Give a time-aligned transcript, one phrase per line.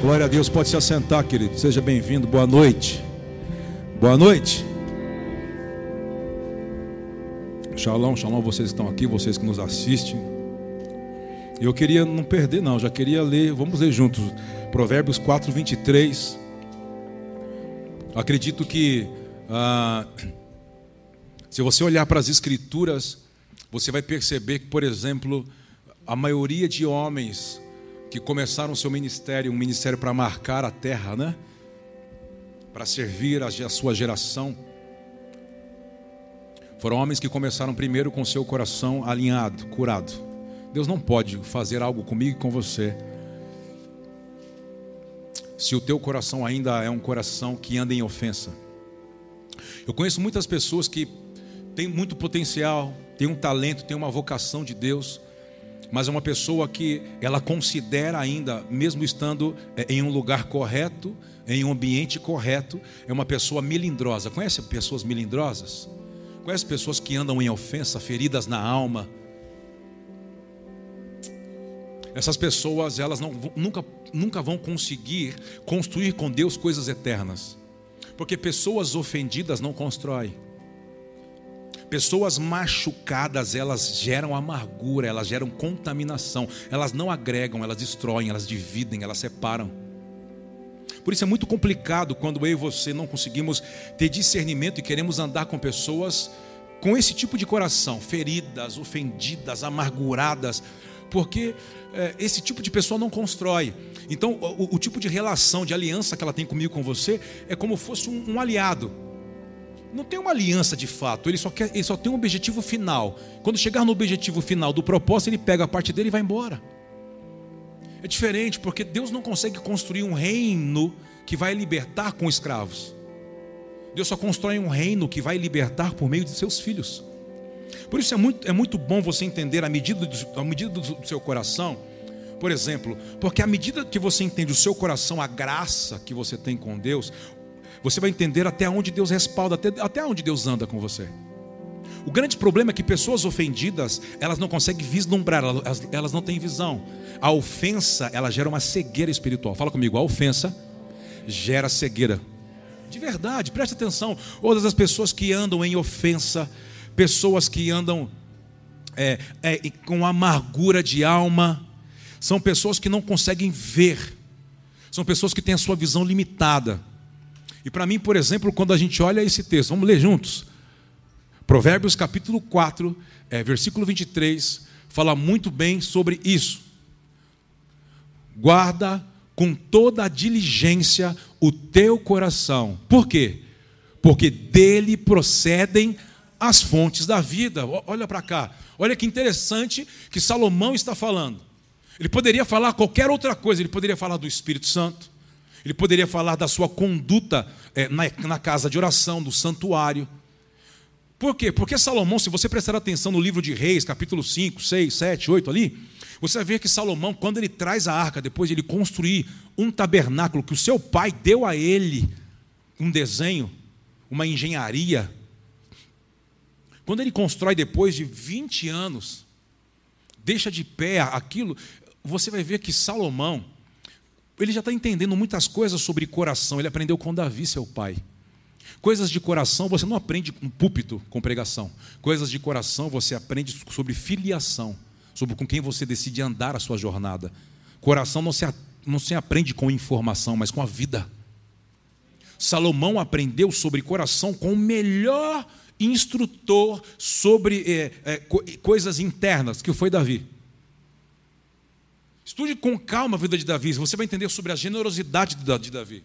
[0.00, 1.58] Glória a Deus, pode se assentar, querido.
[1.58, 2.28] Seja bem-vindo.
[2.28, 3.02] Boa noite.
[4.00, 4.64] Boa noite.
[7.76, 10.16] Shalom, shalom, vocês estão aqui, vocês que nos assistem.
[11.60, 14.22] Eu queria não perder, não, já queria ler, vamos ler juntos.
[14.70, 16.38] Provérbios 4, 23.
[18.14, 19.08] Acredito que,
[19.50, 20.06] ah,
[21.50, 23.18] se você olhar para as Escrituras,
[23.70, 25.44] você vai perceber que, por exemplo,
[26.06, 27.60] a maioria de homens
[28.10, 31.34] que começaram seu ministério, um ministério para marcar a terra, né?
[32.72, 34.56] Para servir a sua geração.
[36.78, 40.12] Foram homens que começaram primeiro com seu coração alinhado, curado.
[40.72, 42.96] Deus não pode fazer algo comigo e com você
[45.58, 48.50] se o teu coração ainda é um coração que anda em ofensa.
[49.84, 51.08] Eu conheço muitas pessoas que
[51.74, 55.20] têm muito potencial, têm um talento, têm uma vocação de Deus,
[55.90, 61.16] mas é uma pessoa que ela considera ainda, mesmo estando é, em um lugar correto,
[61.46, 64.28] em um ambiente correto, é uma pessoa melindrosa.
[64.28, 65.88] Conhece pessoas melindrosas?
[66.44, 69.08] Conhece pessoas que andam em ofensa, feridas na alma?
[72.14, 77.56] Essas pessoas, elas não, nunca, nunca vão conseguir construir com Deus coisas eternas.
[78.16, 80.34] Porque pessoas ofendidas não constroem.
[81.90, 89.02] Pessoas machucadas, elas geram amargura, elas geram contaminação, elas não agregam, elas destroem, elas dividem,
[89.02, 89.70] elas separam.
[91.02, 93.62] Por isso é muito complicado quando eu e você não conseguimos
[93.96, 96.30] ter discernimento e queremos andar com pessoas
[96.80, 100.62] com esse tipo de coração, feridas, ofendidas, amarguradas,
[101.10, 101.54] porque
[101.94, 103.72] é, esse tipo de pessoa não constrói.
[104.10, 107.56] Então, o, o, tipo de relação, de aliança que ela tem comigo, com você, é
[107.56, 109.07] como fosse um, um aliado
[109.92, 113.18] não tem uma aliança de fato, ele só, quer, ele só tem um objetivo final.
[113.42, 116.60] Quando chegar no objetivo final do propósito, ele pega a parte dele e vai embora.
[118.02, 120.94] É diferente, porque Deus não consegue construir um reino
[121.26, 122.94] que vai libertar com escravos.
[123.94, 127.02] Deus só constrói um reino que vai libertar por meio de seus filhos.
[127.90, 130.80] Por isso é muito, é muito bom você entender a medida, do, a medida do,
[130.80, 131.76] do seu coração.
[132.38, 136.36] Por exemplo, porque à medida que você entende o seu coração, a graça que você
[136.36, 137.12] tem com Deus,
[137.82, 141.08] você vai entender até onde Deus respalda, até, até onde Deus anda com você.
[142.06, 146.38] O grande problema é que pessoas ofendidas, elas não conseguem vislumbrar, elas, elas não têm
[146.38, 146.82] visão.
[147.20, 149.54] A ofensa, ela gera uma cegueira espiritual.
[149.54, 150.56] Fala comigo, a ofensa
[151.26, 152.20] gera cegueira.
[152.90, 154.16] De verdade, preste atenção.
[154.40, 156.50] Todas as pessoas que andam em ofensa,
[156.96, 158.10] pessoas que andam
[158.96, 161.66] é, é, com amargura de alma,
[162.18, 164.16] são pessoas que não conseguem ver,
[164.90, 166.80] são pessoas que têm a sua visão limitada.
[167.68, 170.46] E para mim, por exemplo, quando a gente olha esse texto, vamos ler juntos.
[171.46, 172.96] Provérbios capítulo 4,
[173.28, 176.62] é, versículo 23, fala muito bem sobre isso.
[178.34, 179.04] Guarda
[179.36, 182.80] com toda a diligência o teu coração.
[182.88, 183.40] Por quê?
[184.00, 185.94] Porque dele procedem
[186.40, 187.66] as fontes da vida.
[187.86, 188.50] Olha para cá.
[188.78, 191.38] Olha que interessante que Salomão está falando.
[192.00, 195.10] Ele poderia falar qualquer outra coisa, ele poderia falar do Espírito Santo,
[195.68, 200.08] ele poderia falar da sua conduta é, na, na casa de oração, do santuário.
[201.18, 201.52] Por quê?
[201.52, 205.50] Porque Salomão, se você prestar atenção no livro de Reis, capítulo 5, 6, 7, 8
[205.50, 205.78] ali,
[206.22, 209.26] você vai ver que Salomão, quando ele traz a arca, depois de ele construir
[209.58, 212.08] um tabernáculo que o seu pai deu a ele,
[212.80, 213.50] um desenho,
[214.10, 215.12] uma engenharia,
[216.86, 219.26] quando ele constrói depois de 20 anos,
[220.24, 221.54] deixa de pé aquilo,
[222.02, 223.44] você vai ver que Salomão,
[224.38, 226.58] ele já está entendendo muitas coisas sobre coração.
[226.60, 227.96] Ele aprendeu com Davi, seu pai.
[228.80, 231.70] Coisas de coração você não aprende com púlpito, com pregação.
[232.00, 234.76] Coisas de coração você aprende sobre filiação,
[235.14, 237.32] sobre com quem você decide andar a sua jornada.
[237.80, 238.46] Coração não se,
[238.86, 241.08] não se aprende com informação, mas com a vida.
[242.38, 245.44] Salomão aprendeu sobre coração com o melhor
[245.80, 248.16] instrutor sobre é, é,
[248.62, 250.24] coisas internas, que foi Davi.
[252.28, 256.04] Estude com calma a vida de Davi, você vai entender sobre a generosidade de Davi.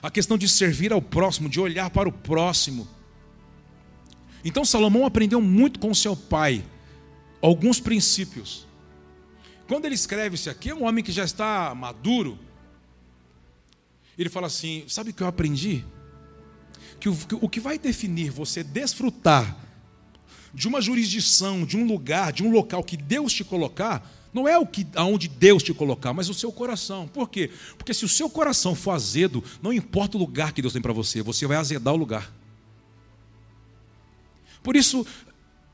[0.00, 2.86] A questão de servir ao próximo, de olhar para o próximo.
[4.44, 6.64] Então Salomão aprendeu muito com seu pai
[7.42, 8.64] alguns princípios.
[9.66, 12.38] Quando ele escreve isso aqui, é um homem que já está maduro.
[14.16, 15.84] Ele fala assim: Sabe o que eu aprendi?
[17.00, 19.63] Que o, que vai definir você desfrutar
[20.54, 24.58] de uma jurisdição, de um lugar, de um local que Deus te colocar, não é
[24.58, 27.06] o que aonde Deus te colocar, mas o seu coração.
[27.08, 27.50] Por quê?
[27.76, 30.92] Porque se o seu coração for azedo, não importa o lugar que Deus tem para
[30.92, 32.32] você, você vai azedar o lugar.
[34.62, 35.06] Por isso,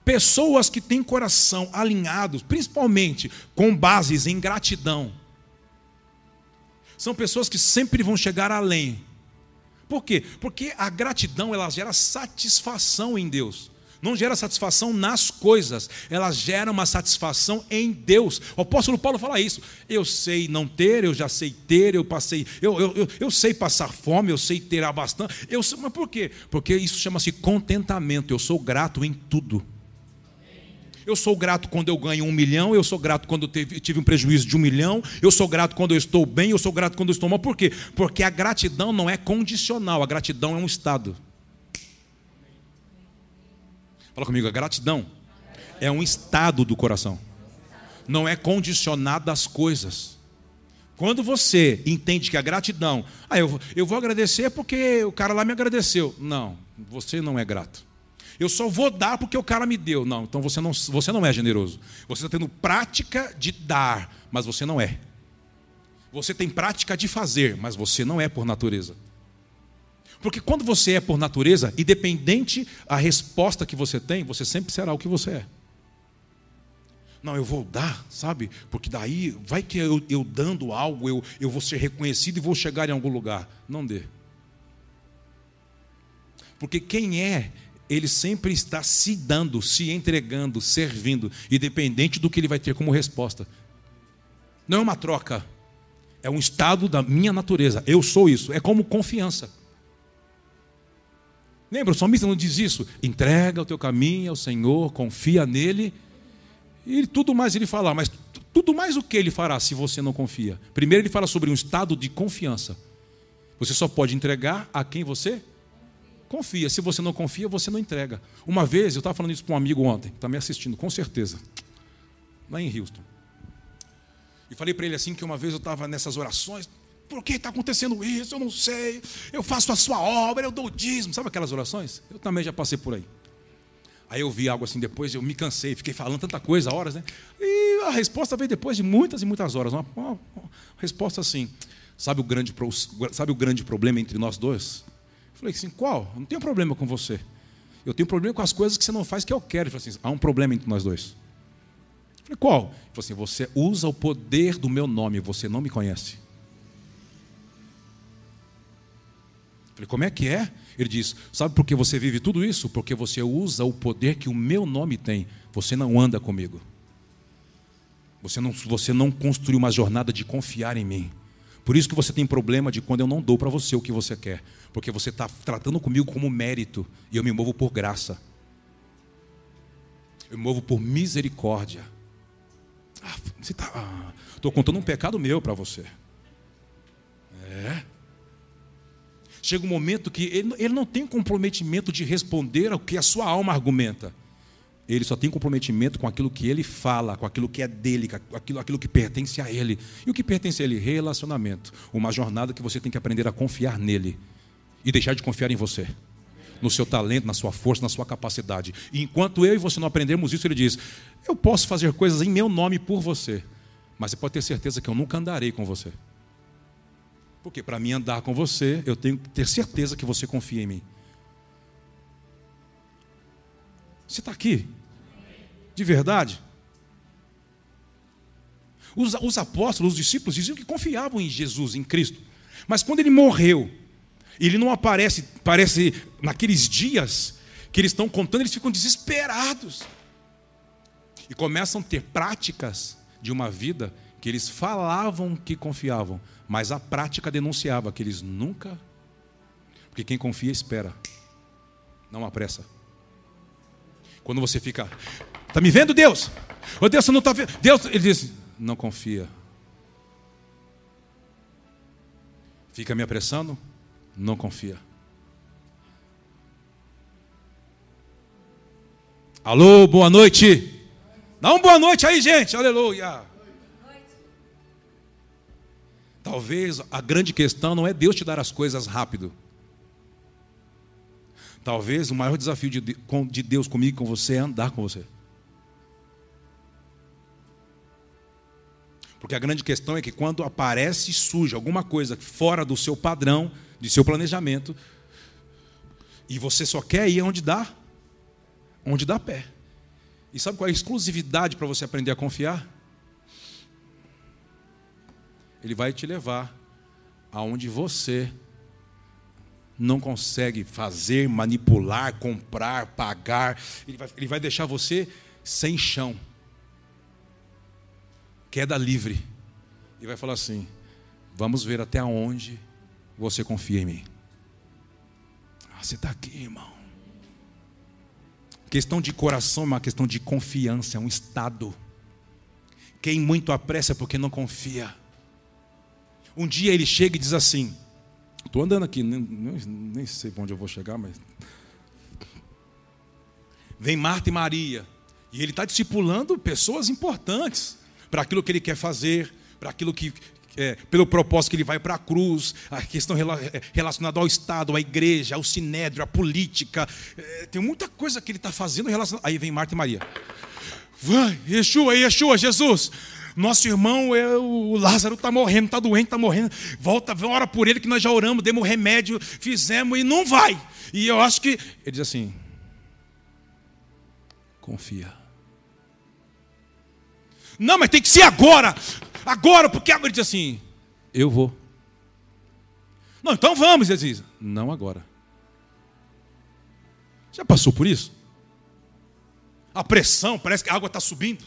[0.05, 5.13] pessoas que têm coração alinhado, principalmente com bases em gratidão,
[7.01, 9.03] São pessoas que sempre vão chegar além.
[9.89, 10.23] Por quê?
[10.39, 13.70] Porque a gratidão ela gera satisfação em Deus.
[14.03, 18.41] Não gera satisfação nas coisas, ela gera uma satisfação em Deus.
[18.57, 19.61] O apóstolo Paulo fala isso.
[19.89, 23.53] Eu sei não ter, eu já sei ter, eu passei, eu, eu, eu, eu sei
[23.53, 25.47] passar fome, eu sei ter bastante.
[25.51, 26.31] Eu, mas por quê?
[26.51, 28.33] Porque isso chama-se contentamento.
[28.33, 29.63] Eu sou grato em tudo.
[31.07, 34.03] Eu sou grato quando eu ganho um milhão, eu sou grato quando eu tive um
[34.03, 37.09] prejuízo de um milhão, eu sou grato quando eu estou bem, eu sou grato quando
[37.09, 37.39] eu estou mal.
[37.39, 37.73] Por quê?
[37.95, 41.17] Porque a gratidão não é condicional, a gratidão é um estado.
[44.15, 45.07] Fala comigo, a gratidão
[45.81, 47.19] é um estado do coração.
[48.07, 50.19] Não é condicionada às coisas.
[50.97, 55.45] Quando você entende que a gratidão, ah, eu, eu vou agradecer porque o cara lá
[55.45, 56.15] me agradeceu.
[56.19, 57.87] Não, você não é grato.
[58.39, 60.05] Eu só vou dar porque o cara me deu.
[60.05, 61.79] Não, então você não, você não é generoso.
[62.09, 64.99] Você está tendo prática de dar, mas você não é.
[66.13, 68.97] Você tem prática de fazer, mas você não é por natureza.
[70.21, 74.93] Porque quando você é por natureza, independente a resposta que você tem, você sempre será
[74.93, 75.47] o que você é.
[77.23, 78.51] Não, eu vou dar, sabe?
[78.71, 82.55] Porque daí, vai que eu, eu dando algo, eu, eu vou ser reconhecido e vou
[82.55, 83.49] chegar em algum lugar.
[83.69, 84.03] Não dê.
[86.59, 87.53] Porque quem é,
[87.89, 92.91] ele sempre está se dando, se entregando, servindo, independente do que ele vai ter como
[92.91, 93.47] resposta.
[94.69, 95.45] Não é uma troca,
[96.23, 97.83] é um estado da minha natureza.
[97.87, 99.60] Eu sou isso, é como confiança.
[101.71, 102.87] Lembra, o salmista não diz isso?
[103.03, 105.93] Entrega o teu caminho ao Senhor, confia nele,
[106.87, 108.11] e tudo mais ele fala, mas
[108.53, 110.59] tudo mais o que ele fará se você não confia?
[110.75, 112.77] Primeiro ele fala sobre um estado de confiança.
[113.59, 115.43] Você só pode entregar a quem você
[116.29, 116.71] confia.
[116.71, 118.21] Se você não confia, você não entrega.
[118.47, 121.39] Uma vez, eu estava falando isso para um amigo ontem, está me assistindo, com certeza,
[122.51, 123.03] lá em Houston.
[124.51, 126.69] E falei para ele assim que uma vez eu estava nessas orações,
[127.11, 128.37] por que está acontecendo isso?
[128.37, 129.03] Eu não sei.
[129.33, 131.13] Eu faço a sua obra, eu dou o dízimo.
[131.13, 132.01] Sabe aquelas orações?
[132.09, 133.05] Eu também já passei por aí.
[134.09, 137.05] Aí eu vi algo assim depois, eu me cansei, fiquei falando tanta coisa, horas, né?
[137.39, 139.73] E a resposta veio depois de muitas e muitas horas.
[139.73, 141.51] Uma, uma, uma resposta assim:
[141.99, 142.55] sabe o, grande,
[143.13, 144.85] sabe o grande problema entre nós dois?
[145.35, 146.11] Eu falei assim: qual?
[146.15, 147.21] Eu não tenho problema com você.
[147.85, 149.65] Eu tenho problema com as coisas que você não faz que eu quero.
[149.65, 151.17] Ele falou assim: há um problema entre nós dois.
[152.21, 152.63] Eu falei: qual?
[152.63, 156.20] Ele falou assim: você usa o poder do meu nome, você não me conhece.
[159.81, 160.51] Falei, como é que é?
[160.79, 162.69] Ele diz: Sabe por que você vive tudo isso?
[162.69, 165.27] Porque você usa o poder que o meu nome tem.
[165.53, 166.61] Você não anda comigo.
[168.23, 171.11] Você não, você não construiu uma jornada de confiar em mim.
[171.65, 173.91] Por isso que você tem problema de quando eu não dou para você o que
[173.91, 174.43] você quer.
[174.71, 176.87] Porque você está tratando comigo como mérito.
[177.11, 178.21] E eu me movo por graça.
[180.31, 181.83] Eu me movo por misericórdia.
[183.03, 184.13] Ah, você está.
[184.37, 185.87] Estou ah, contando um pecado meu para você.
[187.45, 187.90] É.
[189.43, 193.27] Chega um momento que ele, ele não tem comprometimento de responder ao que a sua
[193.27, 194.13] alma argumenta.
[194.89, 198.37] Ele só tem comprometimento com aquilo que ele fala, com aquilo que é dele, com
[198.37, 199.79] aquilo, aquilo que pertence a ele.
[200.05, 200.79] E o que pertence a ele?
[200.79, 201.73] Relacionamento.
[201.93, 204.19] Uma jornada que você tem que aprender a confiar nele
[204.85, 205.87] e deixar de confiar em você.
[206.61, 208.75] No seu talento, na sua força, na sua capacidade.
[208.93, 210.77] E enquanto eu e você não aprendermos isso, ele diz:
[211.27, 213.43] Eu posso fazer coisas em meu nome por você,
[213.97, 215.91] mas você pode ter certeza que eu nunca andarei com você.
[217.43, 220.67] Porque para mim andar com você, eu tenho que ter certeza que você confia em
[220.67, 220.83] mim.
[224.07, 224.69] Você está aqui?
[225.75, 226.43] De verdade?
[228.95, 232.21] Os, os, apóstolos, os discípulos diziam que confiavam em Jesus, em Cristo.
[232.67, 233.71] Mas quando ele morreu,
[234.39, 237.39] ele não aparece, parece naqueles dias
[237.73, 239.83] que eles estão contando, eles ficam desesperados.
[241.29, 246.79] E começam a ter práticas de uma vida que eles falavam que confiavam, mas a
[246.79, 248.79] prática denunciava que eles nunca.
[249.89, 250.95] Porque quem confia espera,
[252.11, 252.65] não apressa.
[254.23, 254.89] Quando você fica,
[255.49, 256.31] está me vendo Deus?
[256.81, 257.57] Ô Deus, você não está vendo?
[257.61, 259.27] Deus, ele diz, não confia.
[262.73, 263.59] Fica me apressando?
[264.17, 264.77] Não confia.
[269.43, 270.89] Alô, boa noite.
[271.41, 272.55] Dá uma boa noite aí, gente.
[272.55, 273.30] Aleluia.
[276.31, 279.33] Talvez a grande questão não é Deus te dar as coisas rápido.
[281.65, 285.05] Talvez o maior desafio de Deus comigo e com você é andar com você.
[289.19, 292.97] Porque a grande questão é que quando aparece e surge alguma coisa fora do seu
[292.97, 294.75] padrão, de seu planejamento,
[296.29, 297.75] e você só quer ir onde dá,
[298.87, 299.47] onde dá pé.
[300.33, 302.80] E sabe qual é a exclusividade para você aprender a confiar?
[305.63, 306.55] Ele vai te levar
[307.33, 308.33] aonde você
[309.79, 313.59] não consegue fazer, manipular, comprar, pagar.
[313.89, 315.09] Ele vai, ele vai deixar você
[315.43, 316.15] sem chão.
[318.51, 319.25] Queda livre.
[320.01, 320.69] E vai falar assim:
[321.35, 322.61] vamos ver até onde
[323.17, 324.05] você confia em mim.
[325.73, 326.71] Ah, você está aqui, irmão.
[328.69, 331.75] Questão de coração é uma questão de confiança, é um estado.
[333.01, 334.95] Quem muito apressa é porque não confia.
[336.37, 337.75] Um dia ele chega e diz assim:
[338.45, 341.21] Estou andando aqui, nem, nem sei para onde eu vou chegar, mas.
[343.79, 344.87] Vem Marta e Maria.
[345.33, 347.79] E ele está discipulando pessoas importantes
[348.11, 350.13] para aquilo que ele quer fazer, para aquilo que.
[350.57, 354.75] É, pelo propósito que ele vai para a cruz, a questão é, relacionada ao Estado,
[354.75, 356.89] à igreja, ao sinédrio, à política.
[357.17, 359.27] É, tem muita coisa que ele está fazendo relacionada.
[359.27, 360.01] Aí vem Marta e Maria.
[361.01, 362.91] Vai, Yeshua, Yeshua, Jesus.
[363.37, 366.51] Nosso irmão, é, o Lázaro está morrendo, está doente, está morrendo.
[366.79, 370.61] Volta, ora por ele que nós já oramos, demos remédio, fizemos e não vai.
[370.93, 371.51] E eu acho que.
[371.51, 372.35] Ele diz assim:
[374.61, 375.13] confia.
[377.59, 378.75] Não, mas tem que ser agora.
[379.25, 380.61] Agora, porque agora ele diz assim:
[381.13, 381.57] eu vou.
[383.23, 385.05] Não, então vamos, ele diz: não agora.
[387.33, 388.13] Já passou por isso?
[389.75, 391.45] A pressão, parece que a água está subindo.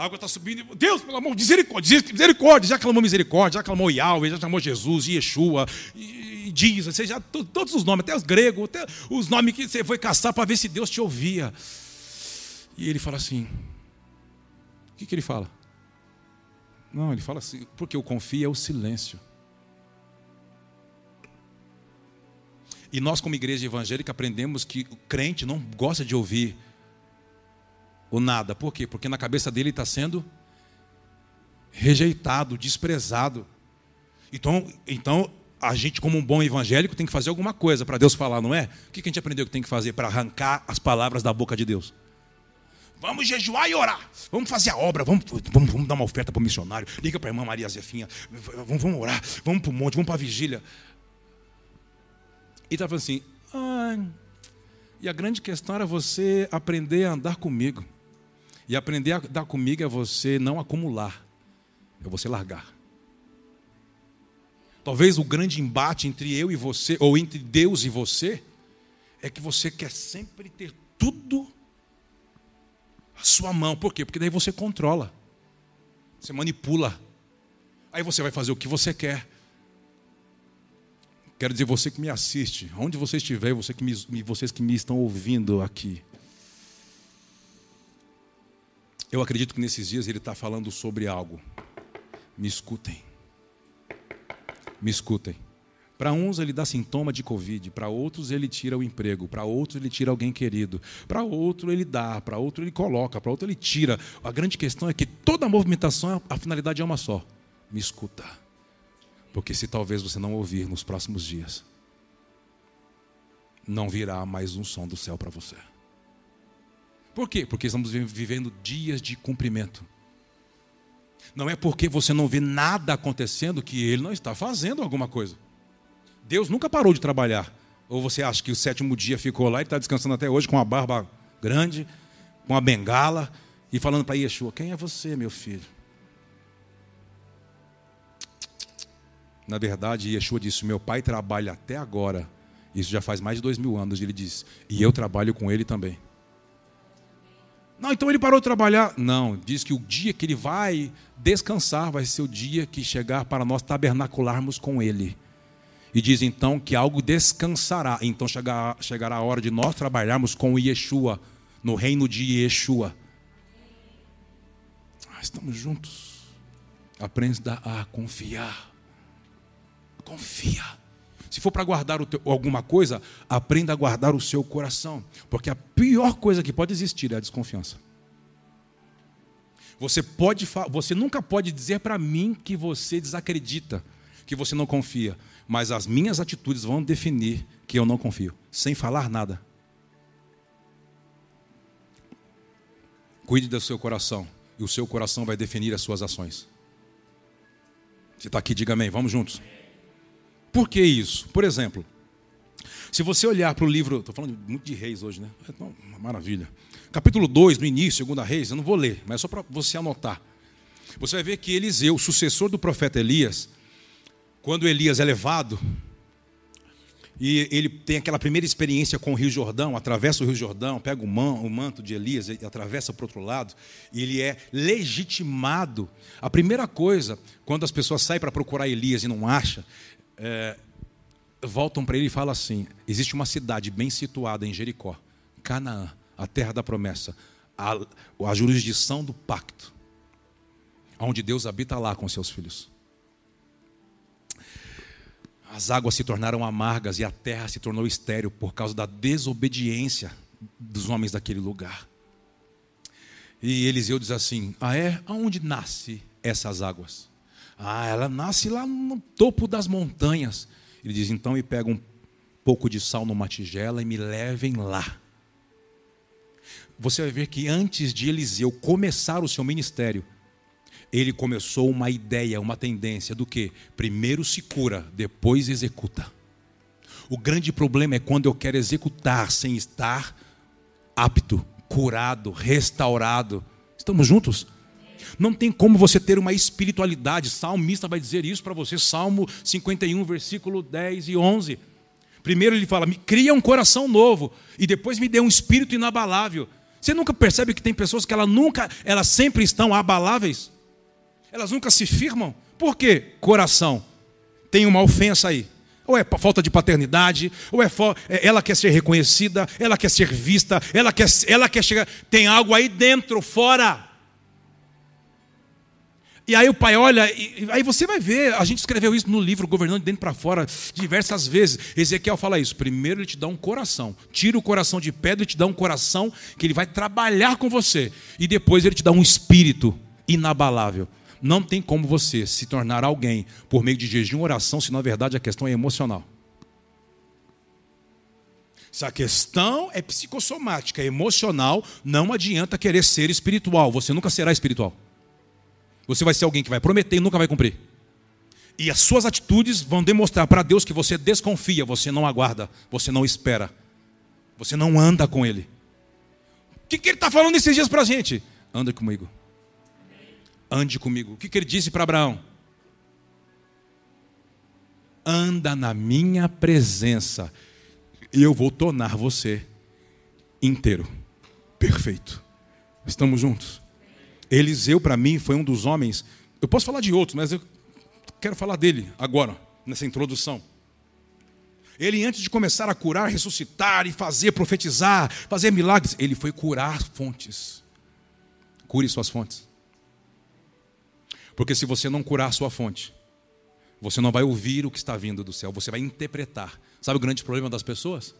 [0.00, 0.74] A água está subindo.
[0.74, 2.66] Deus, pelo amor, misericórdia, misericórdia.
[2.66, 7.84] Já clamou misericórdia, já clamou Yahweh, já chamou Jesus, Yeshua, e diz, já, todos os
[7.84, 10.88] nomes, até os gregos, até os nomes que você foi caçar para ver se Deus
[10.88, 11.52] te ouvia.
[12.78, 15.50] E ele fala assim: o que, que ele fala?
[16.90, 19.20] Não, ele fala assim, porque o confia é o silêncio.
[22.90, 26.56] E nós, como igreja evangélica, aprendemos que o crente não gosta de ouvir
[28.10, 28.54] o nada.
[28.54, 28.86] Por quê?
[28.86, 30.24] Porque na cabeça dele está sendo
[31.70, 33.46] rejeitado, desprezado.
[34.32, 38.14] Então, então, a gente, como um bom evangélico, tem que fazer alguma coisa para Deus
[38.14, 38.68] falar, não é?
[38.88, 41.56] O que a gente aprendeu que tem que fazer para arrancar as palavras da boca
[41.56, 41.94] de Deus?
[43.00, 44.10] Vamos jejuar e orar.
[44.30, 45.04] Vamos fazer a obra.
[45.04, 46.86] Vamos, vamos, vamos dar uma oferta para o missionário.
[47.02, 48.06] Liga para a irmã Maria Zefinha.
[48.66, 49.22] Vamos, vamos orar.
[49.42, 49.94] Vamos para o monte.
[49.94, 50.62] Vamos para a vigília.
[52.70, 53.22] E está falando assim.
[53.54, 53.96] Ah,
[55.00, 57.82] e a grande questão era você aprender a andar comigo.
[58.70, 61.26] E aprender a dar comigo é você não acumular,
[62.06, 62.72] é você largar.
[64.84, 68.40] Talvez o grande embate entre eu e você, ou entre Deus e você,
[69.20, 71.48] é que você quer sempre ter tudo
[73.18, 73.74] à sua mão.
[73.74, 74.04] Por quê?
[74.04, 75.12] Porque daí você controla,
[76.20, 76.96] você manipula.
[77.92, 79.28] Aí você vai fazer o que você quer.
[81.40, 84.76] Quero dizer, você que me assiste, onde você estiver, você que me, vocês que me
[84.76, 86.04] estão ouvindo aqui.
[89.12, 91.40] Eu acredito que nesses dias ele está falando sobre algo.
[92.38, 93.02] Me escutem.
[94.80, 95.36] Me escutem.
[95.98, 99.76] Para uns ele dá sintoma de Covid, para outros ele tira o emprego, para outros
[99.76, 103.54] ele tira alguém querido, para outro ele dá, para outro ele coloca, para outro ele
[103.54, 103.98] tira.
[104.24, 107.22] A grande questão é que toda movimentação, a finalidade é uma só:
[107.70, 108.24] me escuta.
[109.30, 111.64] Porque se talvez você não ouvir nos próximos dias,
[113.68, 115.56] não virá mais um som do céu para você.
[117.14, 117.44] Por quê?
[117.44, 119.84] Porque estamos vivendo dias de cumprimento.
[121.34, 125.36] Não é porque você não vê nada acontecendo que ele não está fazendo alguma coisa.
[126.24, 127.52] Deus nunca parou de trabalhar.
[127.88, 130.56] Ou você acha que o sétimo dia ficou lá e está descansando até hoje com
[130.56, 131.08] uma barba
[131.42, 131.86] grande,
[132.46, 133.30] com uma bengala
[133.72, 135.66] e falando para Yeshua: Quem é você, meu filho?
[139.48, 142.28] Na verdade, Yeshua disse: Meu pai trabalha até agora.
[142.72, 144.00] Isso já faz mais de dois mil anos.
[144.00, 145.98] Ele disse: E eu trabalho com ele também.
[147.80, 148.92] Não, então ele parou de trabalhar.
[148.98, 153.24] Não, diz que o dia que ele vai descansar vai ser o dia que chegar
[153.24, 155.16] para nós tabernacularmos com ele.
[155.94, 157.98] E diz então que algo descansará.
[158.02, 161.18] Então chegará, chegará a hora de nós trabalharmos com Yeshua,
[161.64, 162.94] no reino de Yeshua.
[165.10, 166.20] Ah, estamos juntos.
[166.98, 168.70] Aprenda a confiar.
[170.04, 170.79] Confia.
[171.30, 175.04] Se for para guardar teu, alguma coisa, aprenda a guardar o seu coração.
[175.30, 177.76] Porque a pior coisa que pode existir é a desconfiança.
[179.78, 183.82] Você, pode, você nunca pode dizer para mim que você desacredita,
[184.26, 185.16] que você não confia.
[185.46, 189.40] Mas as minhas atitudes vão definir que eu não confio, sem falar nada.
[193.24, 194.26] Cuide do seu coração,
[194.58, 196.48] e o seu coração vai definir as suas ações.
[198.18, 199.40] Você está aqui, diga amém, vamos juntos.
[200.52, 201.28] Por que isso?
[201.28, 201.84] Por exemplo,
[202.90, 205.28] se você olhar para o livro, estou falando muito de reis hoje, né?
[205.48, 206.48] É uma maravilha.
[206.90, 209.78] Capítulo 2, no início, segunda reis, eu não vou ler, mas é só para você
[209.78, 210.20] anotar.
[210.98, 213.48] Você vai ver que Eliseu, o sucessor do profeta Elias,
[214.42, 215.60] Quando Elias é levado,
[217.20, 221.04] e ele tem aquela primeira experiência com o Rio Jordão, atravessa o Rio Jordão, pega
[221.04, 223.54] o, manto de Elias e atravessa para o outro lado,
[223.92, 225.88] e ele é legitimado.
[226.20, 229.62] A primeira coisa, quando as pessoas saem para procurar Elias e não acham,
[230.20, 230.58] é,
[231.42, 235.00] voltam para ele e falam assim: existe uma cidade bem situada em Jericó,
[235.42, 237.16] Canaã, a terra da promessa,
[237.56, 237.72] a,
[238.26, 239.72] a jurisdição do pacto,
[240.98, 242.70] onde Deus habita lá com seus filhos.
[245.50, 250.12] As águas se tornaram amargas e a terra se tornou estéril por causa da desobediência
[250.58, 251.88] dos homens daquele lugar.
[253.42, 255.02] E Eliseu diz assim: Ah, é?
[255.06, 257.09] Aonde nasce essas águas?
[257.62, 260.48] Ah, ela nasce lá no topo das montanhas.
[260.82, 261.78] Ele diz: Então me pega um
[262.42, 264.98] pouco de sal numa tigela e me levem lá.
[266.78, 270.02] Você vai ver que antes de Eliseu começar o seu ministério,
[270.90, 273.52] ele começou uma ideia, uma tendência do que?
[273.76, 276.10] Primeiro se cura, depois executa.
[277.10, 280.16] O grande problema é quando eu quero executar sem estar
[280.96, 283.44] apto, curado, restaurado.
[283.76, 284.46] Estamos juntos?
[285.18, 287.30] Não tem como você ter uma espiritualidade.
[287.30, 291.58] Salmista vai dizer isso para você, Salmo 51, versículo 10 e 11.
[292.22, 296.48] Primeiro ele fala: "Me cria um coração novo e depois me dê um espírito inabalável".
[296.80, 300.50] Você nunca percebe que tem pessoas que ela nunca, elas sempre estão abaláveis?
[301.30, 302.34] Elas nunca se firmam.
[302.56, 303.14] Por quê?
[303.20, 303.84] Coração.
[304.50, 305.46] Tem uma ofensa aí.
[305.86, 307.70] Ou é falta de paternidade, ou é,
[308.08, 311.86] é ela quer ser reconhecida, ela quer ser vista, ela quer, ela quer chegar.
[312.08, 313.89] Tem algo aí dentro, fora.
[316.30, 319.20] E aí o pai olha, e aí você vai ver, a gente escreveu isso no
[319.20, 321.58] livro Governando de Dentro para Fora diversas vezes.
[321.76, 322.54] Ezequiel fala isso.
[322.54, 325.52] Primeiro ele te dá um coração, tira o coração de pedra e te dá um
[325.52, 327.90] coração que ele vai trabalhar com você.
[328.16, 330.86] E depois ele te dá um espírito inabalável.
[331.20, 335.16] Não tem como você se tornar alguém por meio de jejum oração se na verdade
[335.16, 336.06] a questão é emocional.
[338.70, 343.72] Se a questão é psicossomática, é emocional, não adianta querer ser espiritual.
[343.72, 344.76] Você nunca será espiritual.
[345.94, 347.54] Você vai ser alguém que vai prometer e nunca vai cumprir.
[348.58, 352.90] E as suas atitudes vão demonstrar para Deus que você desconfia, você não aguarda, você
[352.90, 353.50] não espera,
[354.36, 355.48] você não anda com Ele.
[356.64, 358.22] O que, que Ele está falando esses dias para a gente?
[358.52, 359.08] Anda comigo
[360.50, 361.12] ande comigo.
[361.12, 362.20] O que, que ele disse para Abraão?
[365.06, 367.32] Anda na minha presença,
[368.12, 369.46] e eu vou tornar você
[370.42, 370.86] inteiro,
[371.58, 372.22] perfeito.
[372.84, 373.59] Estamos juntos?
[374.30, 376.04] Eliseu, para mim, foi um dos homens.
[376.40, 377.40] Eu posso falar de outros, mas eu
[378.20, 380.40] quero falar dele agora, nessa introdução.
[381.78, 386.82] Ele, antes de começar a curar, ressuscitar e fazer, profetizar, fazer milagres, ele foi curar
[386.82, 387.64] fontes.
[388.68, 389.48] Cure suas fontes.
[391.34, 392.94] Porque se você não curar sua fonte,
[393.80, 396.60] você não vai ouvir o que está vindo do céu, você vai interpretar.
[396.82, 398.14] Sabe o grande problema das pessoas?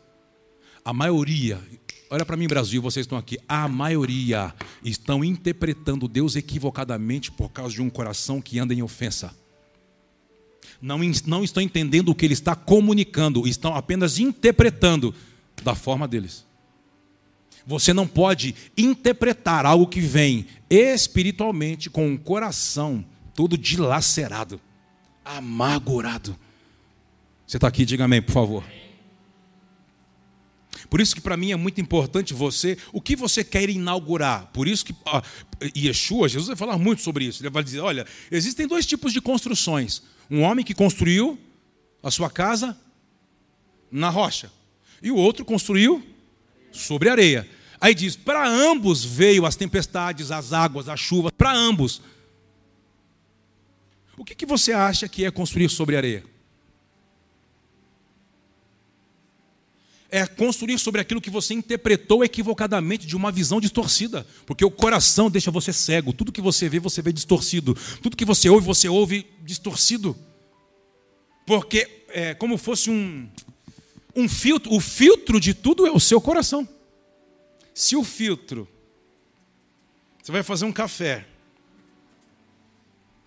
[0.83, 1.63] A maioria,
[2.11, 4.53] olha para mim, Brasil, vocês estão aqui, a maioria
[4.85, 9.35] estão interpretando Deus equivocadamente por causa de um coração que anda em ofensa.
[10.83, 15.15] Não, não estão entendendo o que ele está comunicando, estão apenas interpretando
[15.63, 16.45] da forma deles.
[17.67, 24.61] Você não pode interpretar algo que vem espiritualmente com o coração todo dilacerado,
[25.25, 26.37] amargurado.
[27.47, 28.80] Você está aqui, diga amém, por favor.
[30.91, 34.51] Por isso que para mim é muito importante você, o que você quer inaugurar.
[34.53, 35.23] Por isso que ah,
[35.77, 37.41] Yeshua, Jesus vai falar muito sobre isso.
[37.41, 40.03] Ele vai dizer: olha, existem dois tipos de construções.
[40.29, 41.39] Um homem que construiu
[42.03, 42.77] a sua casa
[43.91, 44.51] na rocha,
[45.01, 46.05] e o outro construiu
[46.73, 47.49] sobre areia.
[47.81, 52.03] Aí diz: para ambos veio as tempestades, as águas, a chuva, para ambos.
[54.19, 56.25] O que, que você acha que é construir sobre areia?
[60.11, 64.27] É construir sobre aquilo que você interpretou equivocadamente de uma visão distorcida.
[64.45, 66.13] Porque o coração deixa você cego.
[66.13, 67.77] Tudo que você vê, você vê distorcido.
[68.03, 70.17] Tudo que você ouve, você ouve distorcido.
[71.47, 73.29] Porque é como fosse um,
[74.15, 74.73] um filtro.
[74.73, 76.69] O filtro de tudo é o seu coração.
[77.75, 78.69] Se o filtro,
[80.23, 81.27] você vai fazer um café.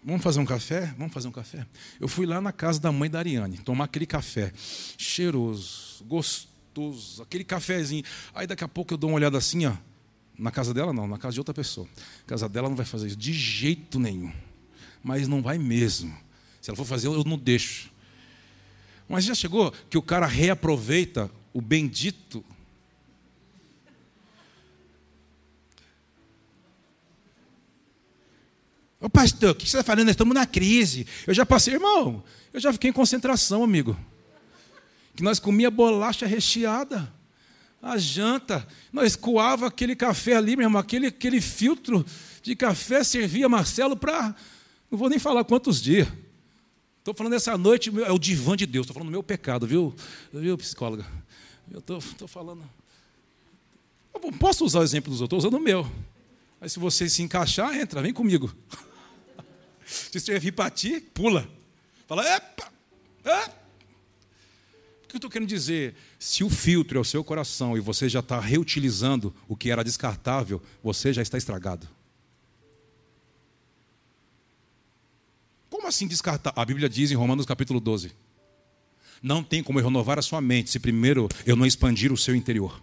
[0.04, 0.94] Vamos fazer um café?
[0.98, 1.66] Vamos fazer um café?
[2.00, 4.52] Eu fui lá na casa da mãe da Ariane, tomar aquele café
[4.98, 6.53] cheiroso, gostoso,
[7.22, 8.04] aquele cafezinho.
[8.34, 9.74] Aí daqui a pouco eu dou uma olhada assim, ó.
[10.38, 11.88] Na casa dela não, na casa de outra pessoa.
[11.96, 14.32] Na casa dela não vai fazer isso de jeito nenhum.
[15.04, 16.16] Mas não vai mesmo.
[16.62, 17.92] Se ela for fazer, eu não deixo.
[19.08, 22.44] Mas já chegou que o cara reaproveita o bendito
[29.04, 30.06] Ô pastor, o que você está falando?
[30.06, 31.06] Nós estamos na crise.
[31.28, 33.98] Eu já passei, irmão, eu já fiquei em concentração, amigo.
[35.16, 37.12] Que nós comia bolacha recheada,
[37.82, 42.06] a janta, nós coava aquele café ali, meu irmão, aquele, aquele filtro
[42.42, 44.34] de café servia Marcelo para.
[44.90, 46.08] Não vou nem falar quantos dias.
[47.00, 49.94] Estou falando essa noite, é o divã de Deus, estou falando do meu pecado, viu,
[50.32, 51.06] viu psicóloga?
[51.70, 52.64] Eu estou falando.
[54.14, 55.90] Eu posso usar o exemplo dos outros, estou usando o meu.
[56.62, 58.54] Aí se você se encaixar, entra, vem comigo.
[59.86, 61.48] Se você vir para ti, pula.
[62.08, 62.72] Fala, epa,
[63.26, 63.63] epa.
[65.14, 65.94] Que eu estou querendo dizer?
[66.18, 69.84] Se o filtro é o seu coração e você já está reutilizando o que era
[69.84, 71.88] descartável, você já está estragado.
[75.70, 76.52] Como assim descartar?
[76.56, 78.12] A Bíblia diz em Romanos capítulo 12:
[79.22, 82.36] Não tem como eu renovar a sua mente se primeiro eu não expandir o seu
[82.36, 82.82] interior.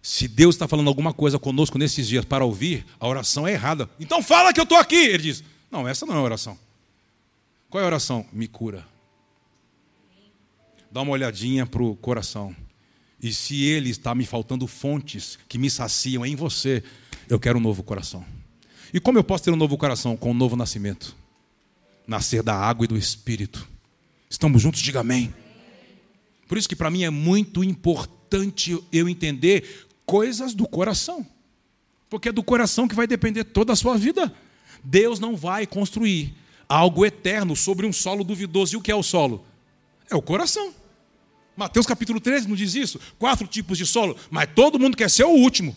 [0.00, 3.90] Se Deus está falando alguma coisa conosco nesses dias para ouvir, a oração é errada.
[4.00, 4.96] Então fala que eu estou aqui.
[4.96, 6.58] Ele diz: Não, essa não é oração.
[7.68, 8.24] Qual é a oração?
[8.32, 8.86] Me cura.
[10.90, 12.54] Dá uma olhadinha para o coração.
[13.20, 16.82] E se ele está me faltando fontes que me saciam em você,
[17.28, 18.24] eu quero um novo coração.
[18.94, 20.16] E como eu posso ter um novo coração?
[20.16, 21.16] Com um novo nascimento.
[22.06, 23.68] Nascer da água e do Espírito.
[24.30, 24.80] Estamos juntos?
[24.80, 25.34] Diga amém.
[26.46, 31.26] Por isso que para mim é muito importante eu entender coisas do coração.
[32.08, 34.32] Porque é do coração que vai depender toda a sua vida.
[34.84, 36.32] Deus não vai construir
[36.68, 38.74] algo eterno sobre um solo duvidoso.
[38.74, 39.44] E o que é o solo?
[40.10, 40.72] É o coração.
[41.56, 43.00] Mateus capítulo 13 não diz isso?
[43.18, 45.74] Quatro tipos de solo, mas todo mundo quer ser o último.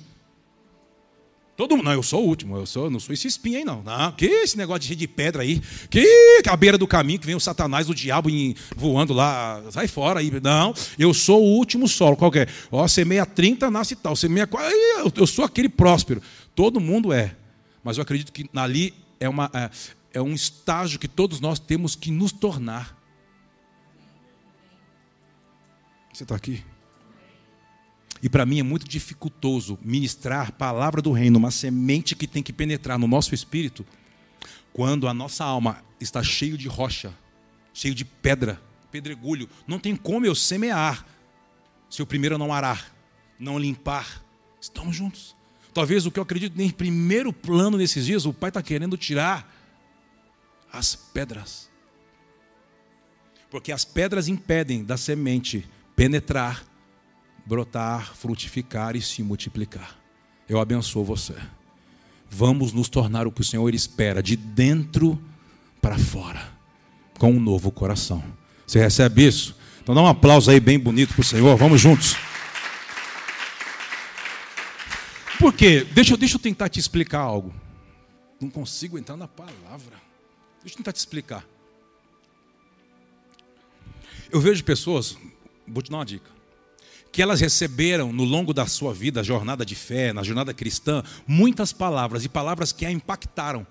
[1.55, 3.83] Todo mundo, não, eu sou o último, eu sou, não sou esse espinho aí, não.
[3.83, 7.35] Não, que esse negócio de, de pedra aí, que a beira do caminho que vem
[7.35, 10.31] o Satanás, o diabo em, voando lá, sai fora aí.
[10.41, 12.47] Não, eu sou o último solo, qual é?
[12.71, 16.21] Ó, semeia 30, nasce tal, semeia 40, eu, eu sou aquele próspero.
[16.55, 17.35] Todo mundo é.
[17.83, 19.51] Mas eu acredito que ali é, uma,
[20.13, 22.97] é, um estágio que todos nós temos que nos tornar.
[26.13, 26.63] Você está aqui?
[28.21, 32.51] E para mim é muito dificultoso ministrar palavra do reino, uma semente que tem que
[32.51, 33.85] penetrar no nosso espírito,
[34.73, 37.13] quando a nossa alma está cheio de rocha,
[37.73, 39.49] cheio de pedra, pedregulho.
[39.65, 41.05] Não tem como eu semear
[41.89, 42.93] se eu primeiro não arar,
[43.39, 44.23] não limpar.
[44.59, 45.35] Estamos juntos.
[45.73, 49.58] Talvez o que eu acredito em primeiro plano nesses dias, o pai está querendo tirar
[50.71, 51.69] as pedras.
[53.49, 56.63] Porque as pedras impedem da semente penetrar
[57.49, 59.97] brotar, frutificar e se multiplicar.
[60.47, 61.33] Eu abençoo você.
[62.29, 65.19] Vamos nos tornar o que o Senhor espera, de dentro
[65.81, 66.47] para fora,
[67.17, 68.23] com um novo coração.
[68.67, 69.55] Você recebe isso?
[69.81, 71.57] Então dá um aplauso aí bem bonito para o Senhor.
[71.57, 72.15] Vamos juntos.
[75.39, 75.87] Por quê?
[75.91, 77.51] Deixa, deixa eu tentar te explicar algo.
[78.39, 80.08] Não consigo entrar na palavra.
[80.61, 81.45] Deixa eu tentar te explicar.
[84.31, 85.17] Eu vejo pessoas,
[85.67, 86.39] vou te dar uma dica
[87.11, 91.73] que elas receberam no longo da sua vida, jornada de fé, na jornada cristã, muitas
[91.73, 93.65] palavras e palavras que a impactaram.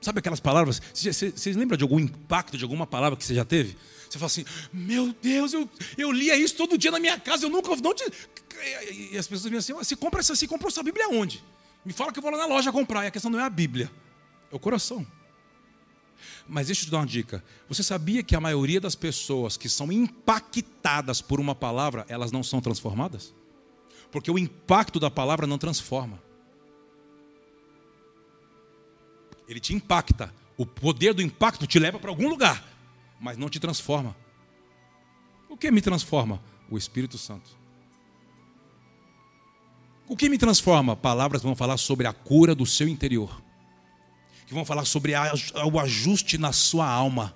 [0.00, 0.80] Sabe aquelas palavras?
[0.92, 3.76] Vocês lembram de algum impacto, de alguma palavra que você já teve?
[4.08, 7.50] Você fala assim: Meu Deus, eu, eu lia isso todo dia na minha casa, eu
[7.50, 7.74] nunca.
[7.76, 8.04] Não te...
[9.10, 11.42] E as pessoas dizem assim: Você compra essa, você comprou sua Bíblia onde?
[11.84, 13.04] Me fala que eu vou lá na loja comprar.
[13.04, 13.90] E a questão não é a Bíblia,
[14.52, 15.04] é o coração.
[16.48, 17.42] Mas deixa eu te dar uma dica.
[17.68, 22.42] Você sabia que a maioria das pessoas que são impactadas por uma palavra, elas não
[22.42, 23.34] são transformadas?
[24.12, 26.22] Porque o impacto da palavra não transforma.
[29.48, 30.32] Ele te impacta.
[30.56, 32.64] O poder do impacto te leva para algum lugar,
[33.20, 34.16] mas não te transforma.
[35.48, 36.40] O que me transforma?
[36.70, 37.50] O Espírito Santo.
[40.08, 40.96] O que me transforma?
[40.96, 43.45] Palavras vão falar sobre a cura do seu interior
[44.46, 47.34] que vão falar sobre o ajuste na sua alma,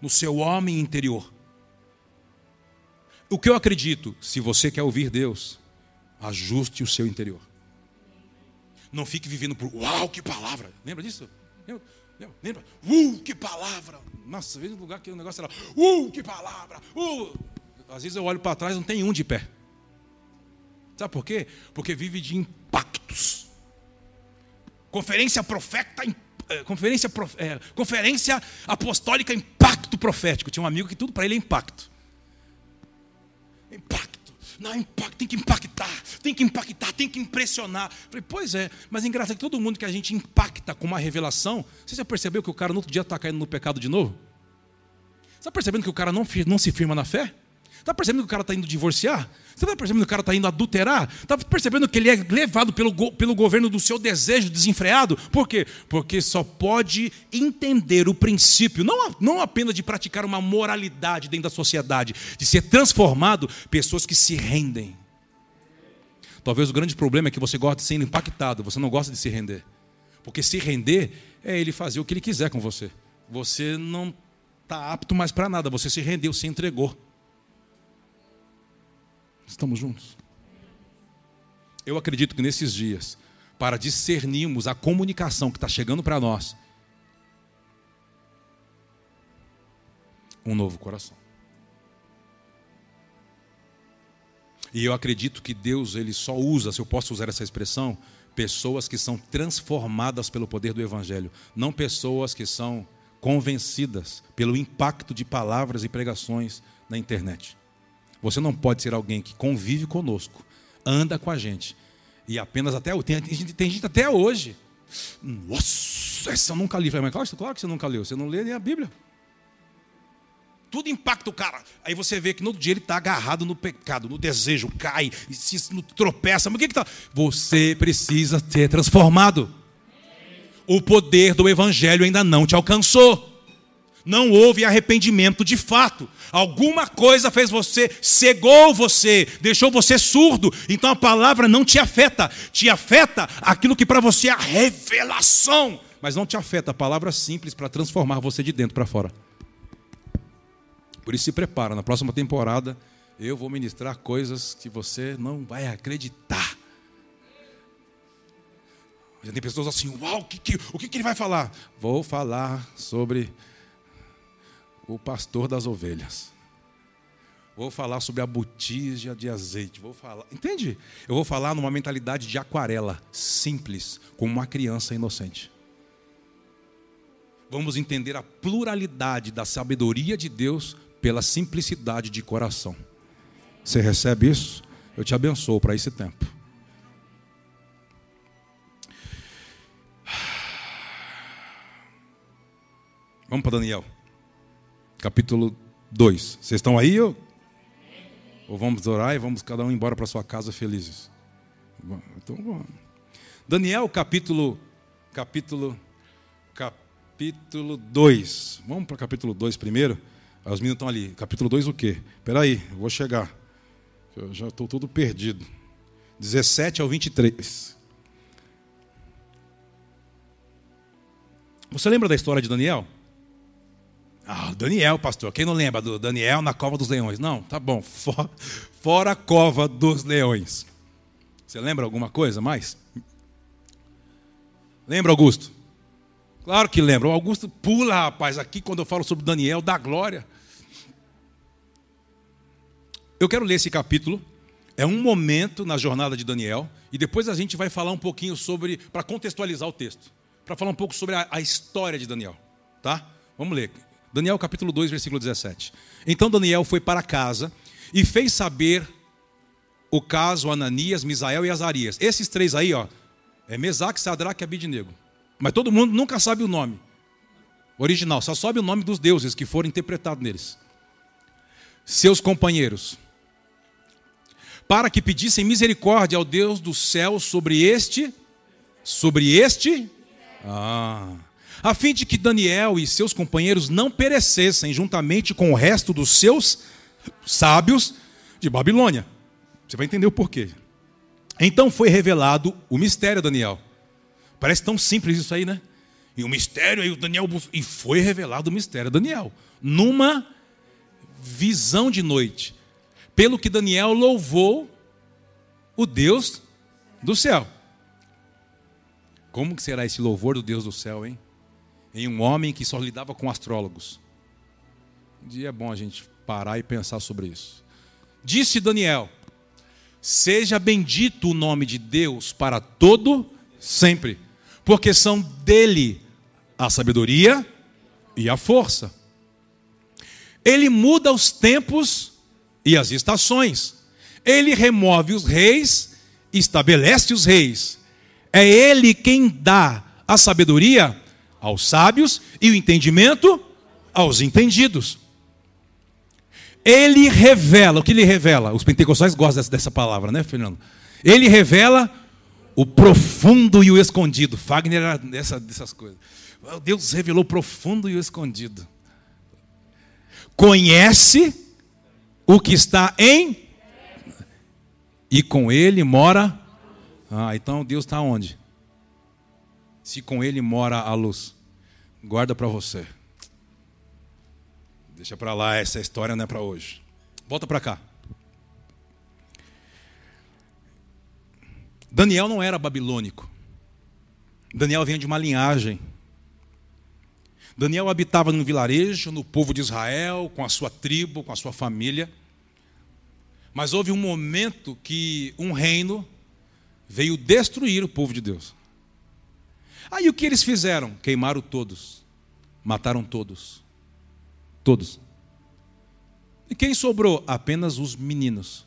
[0.00, 1.32] no seu homem interior.
[3.30, 5.58] O que eu acredito, se você quer ouvir Deus,
[6.20, 7.40] ajuste o seu interior.
[8.92, 10.70] Não fique vivendo por uau, que palavra.
[10.84, 11.28] Lembra disso?
[11.66, 11.82] Lembra?
[12.42, 12.64] Lembra?
[12.84, 14.00] Uh, que palavra.
[14.26, 16.80] Nossa, às vezes no lugar que o negócio era, uh, que palavra.
[16.94, 17.32] Uh.
[17.88, 19.48] Às vezes eu olho para trás não tem um de pé.
[20.96, 21.46] Sabe por quê?
[21.72, 23.48] Porque vive de impactos.
[24.90, 26.29] Conferência profeta impacto é,
[26.64, 30.50] conferência, é, conferência apostólica impacto profético.
[30.50, 31.90] Tinha um amigo que tudo para ele é impacto.
[33.70, 34.20] Impacto.
[34.58, 37.90] Não, impacto, tem que impactar, tem que impactar, tem que impressionar.
[38.10, 40.98] Falei, pois é, mas é engraçado que todo mundo que a gente impacta com uma
[40.98, 43.88] revelação, você já percebeu que o cara no outro dia está caindo no pecado de
[43.88, 44.14] novo?
[45.38, 47.34] Está percebendo que o cara não, não se firma na fé?
[47.80, 49.28] Está percebendo que o cara está indo divorciar?
[49.56, 51.10] Você está percebendo que o cara está indo adulterar?
[51.22, 55.16] Está percebendo que ele é levado pelo, pelo governo do seu desejo desenfreado?
[55.32, 55.66] Por quê?
[55.88, 61.50] Porque só pode entender o princípio, não, não apenas de praticar uma moralidade dentro da
[61.50, 64.96] sociedade, de ser transformado, pessoas que se rendem.
[66.44, 69.18] Talvez o grande problema é que você gosta de ser impactado, você não gosta de
[69.18, 69.64] se render.
[70.22, 71.12] Porque se render
[71.42, 72.90] é ele fazer o que ele quiser com você.
[73.30, 74.14] Você não
[74.62, 76.96] está apto mais para nada, você se rendeu, se entregou.
[79.50, 80.16] Estamos juntos?
[81.84, 83.18] Eu acredito que nesses dias,
[83.58, 86.56] para discernirmos a comunicação que está chegando para nós,
[90.46, 91.16] um novo coração.
[94.72, 97.98] E eu acredito que Deus ele só usa, se eu posso usar essa expressão,
[98.36, 102.86] pessoas que são transformadas pelo poder do evangelho, não pessoas que são
[103.20, 107.58] convencidas pelo impacto de palavras e pregações na internet.
[108.22, 110.44] Você não pode ser alguém que convive conosco,
[110.84, 111.76] anda com a gente
[112.30, 114.56] e apenas até tem, tem, gente, tem gente até hoje.
[115.20, 116.88] Nossa, essa eu nunca li.
[116.88, 118.88] Mas claro, claro que você nunca leu, você não lê nem a Bíblia.
[120.70, 121.60] Tudo impacta o cara.
[121.84, 125.10] Aí você vê que no outro dia ele está agarrado no pecado, no desejo, cai,
[125.28, 125.58] se
[125.96, 126.48] tropeça.
[126.48, 126.86] Mas o que está?
[127.12, 129.52] Você precisa ser transformado.
[130.68, 133.26] O poder do Evangelho ainda não te alcançou.
[134.04, 136.08] Não houve arrependimento de fato.
[136.32, 140.52] Alguma coisa fez você, cegou você, deixou você surdo.
[140.68, 142.30] Então a palavra não te afeta.
[142.52, 145.80] Te afeta aquilo que para você é a revelação.
[146.00, 149.12] Mas não te afeta a palavra simples para transformar você de dentro para fora.
[151.04, 152.76] Por isso se prepara, na próxima temporada
[153.18, 156.56] eu vou ministrar coisas que você não vai acreditar.
[159.22, 161.52] Já tem pessoas assim, uau, o que, que, o que, que ele vai falar?
[161.78, 163.30] Vou falar sobre
[164.94, 166.32] o pastor das ovelhas.
[167.56, 169.80] Vou falar sobre a botija de azeite.
[169.80, 170.78] Vou falar, entende?
[171.06, 175.50] Eu vou falar numa mentalidade de aquarela, simples, como uma criança inocente.
[177.50, 182.76] Vamos entender a pluralidade da sabedoria de Deus pela simplicidade de coração.
[183.64, 184.62] Você recebe isso?
[184.96, 186.24] Eu te abençoo para esse tempo.
[193.28, 193.84] Vamos para Daniel,
[195.00, 195.56] capítulo
[195.90, 196.38] 2.
[196.40, 197.00] Vocês estão aí?
[197.00, 197.16] Ou,
[198.48, 201.10] ou vamos orar e vamos cada um embora para sua casa felizes?
[202.16, 202.66] Então vamos.
[203.48, 204.58] Daniel, capítulo,
[205.12, 205.78] capítulo,
[206.54, 208.62] capítulo 2.
[208.68, 209.98] Vamos para o capítulo 2 primeiro.
[210.44, 211.10] Os meninos estão ali.
[211.10, 212.00] Capítulo 2 o quê?
[212.18, 213.34] Espera aí, vou chegar.
[214.16, 215.44] Eu já estou todo perdido.
[216.18, 217.76] 17 ao 23.
[221.70, 222.86] Você lembra da história de Daniel?
[224.32, 225.32] Ah, Daniel, pastor.
[225.32, 227.18] Quem não lembra do Daniel na cova dos leões?
[227.18, 227.82] Não, tá bom.
[227.82, 228.30] Fora,
[228.80, 230.64] fora a cova dos leões.
[231.44, 232.76] Você lembra alguma coisa mais?
[234.86, 235.50] Lembra, Augusto?
[236.44, 237.08] Claro que lembra.
[237.08, 240.24] O Augusto pula, rapaz, aqui quando eu falo sobre Daniel, da glória.
[243.18, 244.22] Eu quero ler esse capítulo.
[244.76, 246.70] É um momento na jornada de Daniel.
[246.92, 250.12] E depois a gente vai falar um pouquinho sobre, para contextualizar o texto.
[250.44, 252.36] Para falar um pouco sobre a, a história de Daniel.
[252.80, 253.04] Tá?
[253.36, 253.72] Vamos ler.
[254.12, 255.72] Daniel capítulo 2, versículo 17.
[256.06, 257.52] Então Daniel foi para casa
[257.92, 258.88] e fez saber
[259.90, 261.96] o caso Ananias, Misael e Azarias.
[262.00, 262.86] Esses três aí, ó,
[263.48, 264.92] é Mesaque, Sadraque e Abidnego.
[265.38, 266.78] Mas todo mundo nunca sabe o nome
[267.78, 270.58] original, só sabe o nome dos deuses que foram interpretados neles.
[271.82, 272.98] Seus companheiros,
[274.68, 278.14] para que pedissem misericórdia ao Deus do céu sobre este,
[278.84, 279.90] sobre este,
[280.44, 281.16] ah,
[281.62, 286.10] a fim de que Daniel e seus companheiros não perecessem juntamente com o resto dos
[286.10, 286.60] seus
[287.26, 287.94] sábios
[288.38, 289.06] de Babilônia.
[289.68, 290.50] Você vai entender o porquê.
[291.38, 293.60] Então foi revelado o mistério Daniel.
[294.38, 295.60] Parece tão simples isso aí, né?
[296.16, 297.28] E o mistério, aí o Daniel.
[297.52, 299.32] E foi revelado o mistério Daniel.
[299.62, 300.26] Numa
[301.22, 302.54] visão de noite.
[303.14, 304.68] Pelo que Daniel louvou
[305.76, 306.42] o Deus
[307.02, 307.46] do céu.
[309.30, 311.18] Como que será esse louvor do Deus do céu, hein?
[311.94, 313.98] Em um homem que só lidava com astrólogos.
[315.24, 317.64] Um dia é bom a gente parar e pensar sobre isso.
[318.24, 319.08] Disse Daniel:
[320.00, 324.18] Seja bendito o nome de Deus para todo sempre
[324.70, 326.00] porque são dele
[326.56, 327.44] a sabedoria
[328.16, 328.94] e a força.
[330.44, 332.12] Ele muda os tempos
[332.64, 333.74] e as estações.
[334.24, 335.96] Ele remove os reis
[336.32, 337.78] e estabelece os reis.
[338.32, 340.96] É ele quem dá a sabedoria
[341.40, 343.40] aos sábios e o entendimento
[343.92, 344.98] aos entendidos.
[346.64, 348.52] Ele revela, o que ele revela?
[348.52, 350.58] Os pentecostais gostam dessa, palavra, né, Fernando?
[351.02, 351.90] Ele revela
[352.54, 354.36] o profundo e o escondido.
[354.36, 355.98] Wagner era dessa, dessas coisas.
[356.62, 358.66] Deus revelou o profundo e o escondido.
[360.36, 361.34] Conhece
[362.26, 363.48] o que está em
[365.10, 366.38] e com ele mora.
[367.10, 368.38] Ah, então Deus está onde?
[369.90, 371.34] Se com ele mora a luz,
[372.00, 372.86] guarda para você.
[374.94, 376.80] Deixa para lá, essa história não é para hoje.
[377.26, 377.76] Volta para cá.
[381.90, 383.28] Daniel não era babilônico.
[384.54, 385.80] Daniel vinha de uma linhagem.
[387.56, 391.52] Daniel habitava num vilarejo, no povo de Israel, com a sua tribo, com a sua
[391.52, 392.08] família.
[393.52, 396.06] Mas houve um momento que um reino
[396.88, 398.54] veio destruir o povo de Deus.
[399.90, 400.94] Aí o que eles fizeram?
[401.02, 402.04] Queimaram todos,
[402.62, 403.62] mataram todos.
[404.62, 405.00] Todos.
[406.48, 407.24] E quem sobrou?
[407.26, 408.66] Apenas os meninos,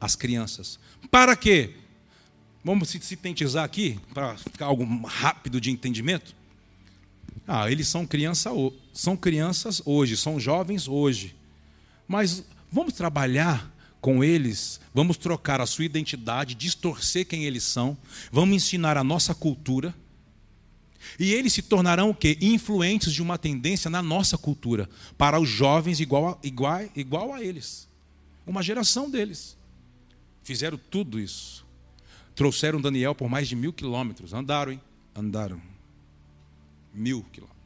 [0.00, 0.78] as crianças.
[1.10, 1.74] Para quê?
[2.64, 6.34] Vamos sintetizar aqui, para ficar algo rápido de entendimento.
[7.46, 8.50] Ah, eles são, criança,
[8.92, 11.34] são crianças hoje, são jovens hoje.
[12.06, 17.96] Mas vamos trabalhar com eles, vamos trocar a sua identidade, distorcer quem eles são,
[18.30, 19.94] vamos ensinar a nossa cultura.
[21.18, 22.36] E eles se tornarão o quê?
[22.40, 27.42] Influentes de uma tendência na nossa cultura, para os jovens igual a, igual, igual a
[27.42, 27.88] eles.
[28.46, 29.56] Uma geração deles.
[30.42, 31.66] Fizeram tudo isso.
[32.34, 34.32] Trouxeram Daniel por mais de mil quilômetros.
[34.32, 34.80] Andaram, hein?
[35.14, 35.60] Andaram.
[36.94, 37.58] Mil quilômetros.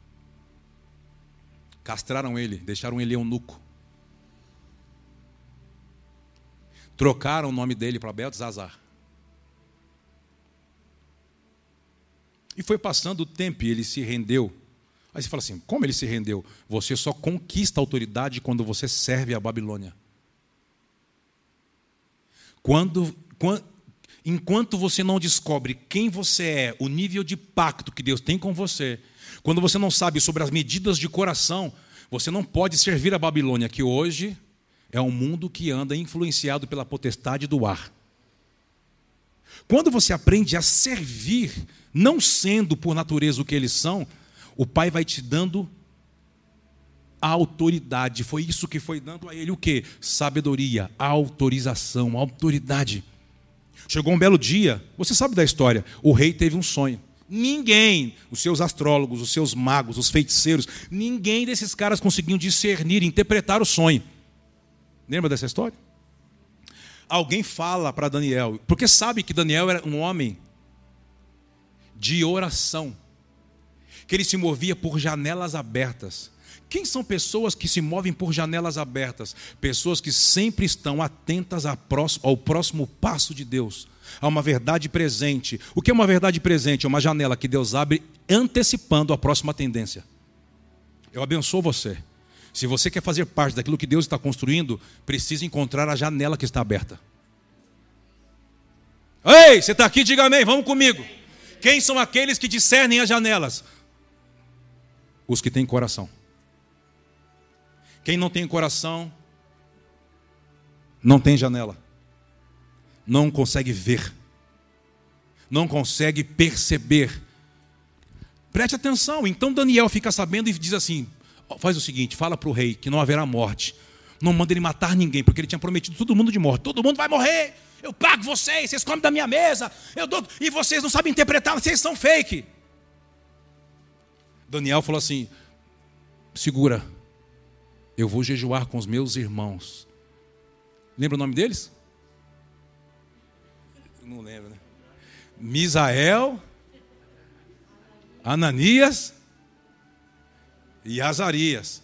[1.83, 3.59] Castraram ele, deixaram ele eunuco.
[6.95, 8.79] Trocaram o nome dele para Beltzazar.
[12.57, 14.51] E foi passando o tempo e ele se rendeu.
[15.13, 16.43] Aí você fala assim: como ele se rendeu?
[16.67, 19.93] Você só conquista autoridade quando você serve a Babilônia.
[22.61, 23.63] Quando, quando,
[24.25, 28.53] enquanto você não descobre quem você é, o nível de pacto que Deus tem com
[28.53, 28.99] você,
[29.41, 31.73] quando você não sabe sobre as medidas de coração,
[32.09, 34.37] você não pode servir a Babilônia, que hoje
[34.91, 37.91] é um mundo que anda influenciado pela potestade do ar.
[39.67, 41.51] Quando você aprende a servir,
[41.93, 44.05] não sendo por natureza o que eles são,
[44.55, 45.69] o Pai vai te dando
[47.21, 48.23] a autoridade.
[48.23, 49.85] Foi isso que foi dando a ele o que?
[50.01, 53.03] Sabedoria, autorização, autoridade.
[53.87, 56.99] Chegou um belo dia, você sabe da história, o rei teve um sonho.
[57.29, 63.61] Ninguém, os seus astrólogos, os seus magos, os feiticeiros, ninguém desses caras conseguiam discernir, interpretar
[63.61, 64.03] o sonho.
[65.07, 65.77] Lembra dessa história?
[67.13, 70.35] Alguém fala para Daniel, porque sabe que Daniel era um homem
[71.95, 72.95] de oração,
[74.07, 76.31] que ele se movia por janelas abertas.
[76.67, 79.35] Quem são pessoas que se movem por janelas abertas?
[79.61, 83.87] Pessoas que sempre estão atentas ao próximo passo de Deus,
[84.19, 85.59] a uma verdade presente.
[85.75, 86.87] O que é uma verdade presente?
[86.87, 90.03] É uma janela que Deus abre antecipando a próxima tendência.
[91.11, 91.95] Eu abençoo você.
[92.53, 96.45] Se você quer fazer parte daquilo que Deus está construindo, precisa encontrar a janela que
[96.45, 96.99] está aberta.
[99.25, 100.03] Ei, você está aqui?
[100.03, 101.03] Diga amém, vamos comigo.
[101.59, 103.63] Quem são aqueles que discernem as janelas?
[105.27, 106.07] Os que têm coração.
[108.03, 109.11] Quem não tem coração,
[111.01, 111.77] não tem janela,
[113.07, 114.13] não consegue ver,
[115.49, 117.21] não consegue perceber.
[118.51, 121.07] Preste atenção, então Daniel fica sabendo e diz assim:
[121.59, 123.75] faz o seguinte, fala para o rei que não haverá morte.
[124.21, 126.61] Não manda ele matar ninguém, porque ele tinha prometido todo mundo de morte.
[126.61, 127.53] Todo mundo vai morrer.
[127.81, 129.69] Eu pago vocês, vocês comem da minha mesa.
[129.95, 132.45] Eu dou, e vocês não sabem interpretar, vocês são fake.
[134.47, 135.27] Daniel falou assim:
[136.33, 136.81] segura,
[137.97, 139.87] eu vou jejuar com os meus irmãos.
[140.97, 141.71] Lembra o nome deles?
[144.03, 144.57] Não lembro, né?
[145.37, 146.41] Misael,
[148.23, 149.13] Ananias
[150.85, 151.81] e Azarias.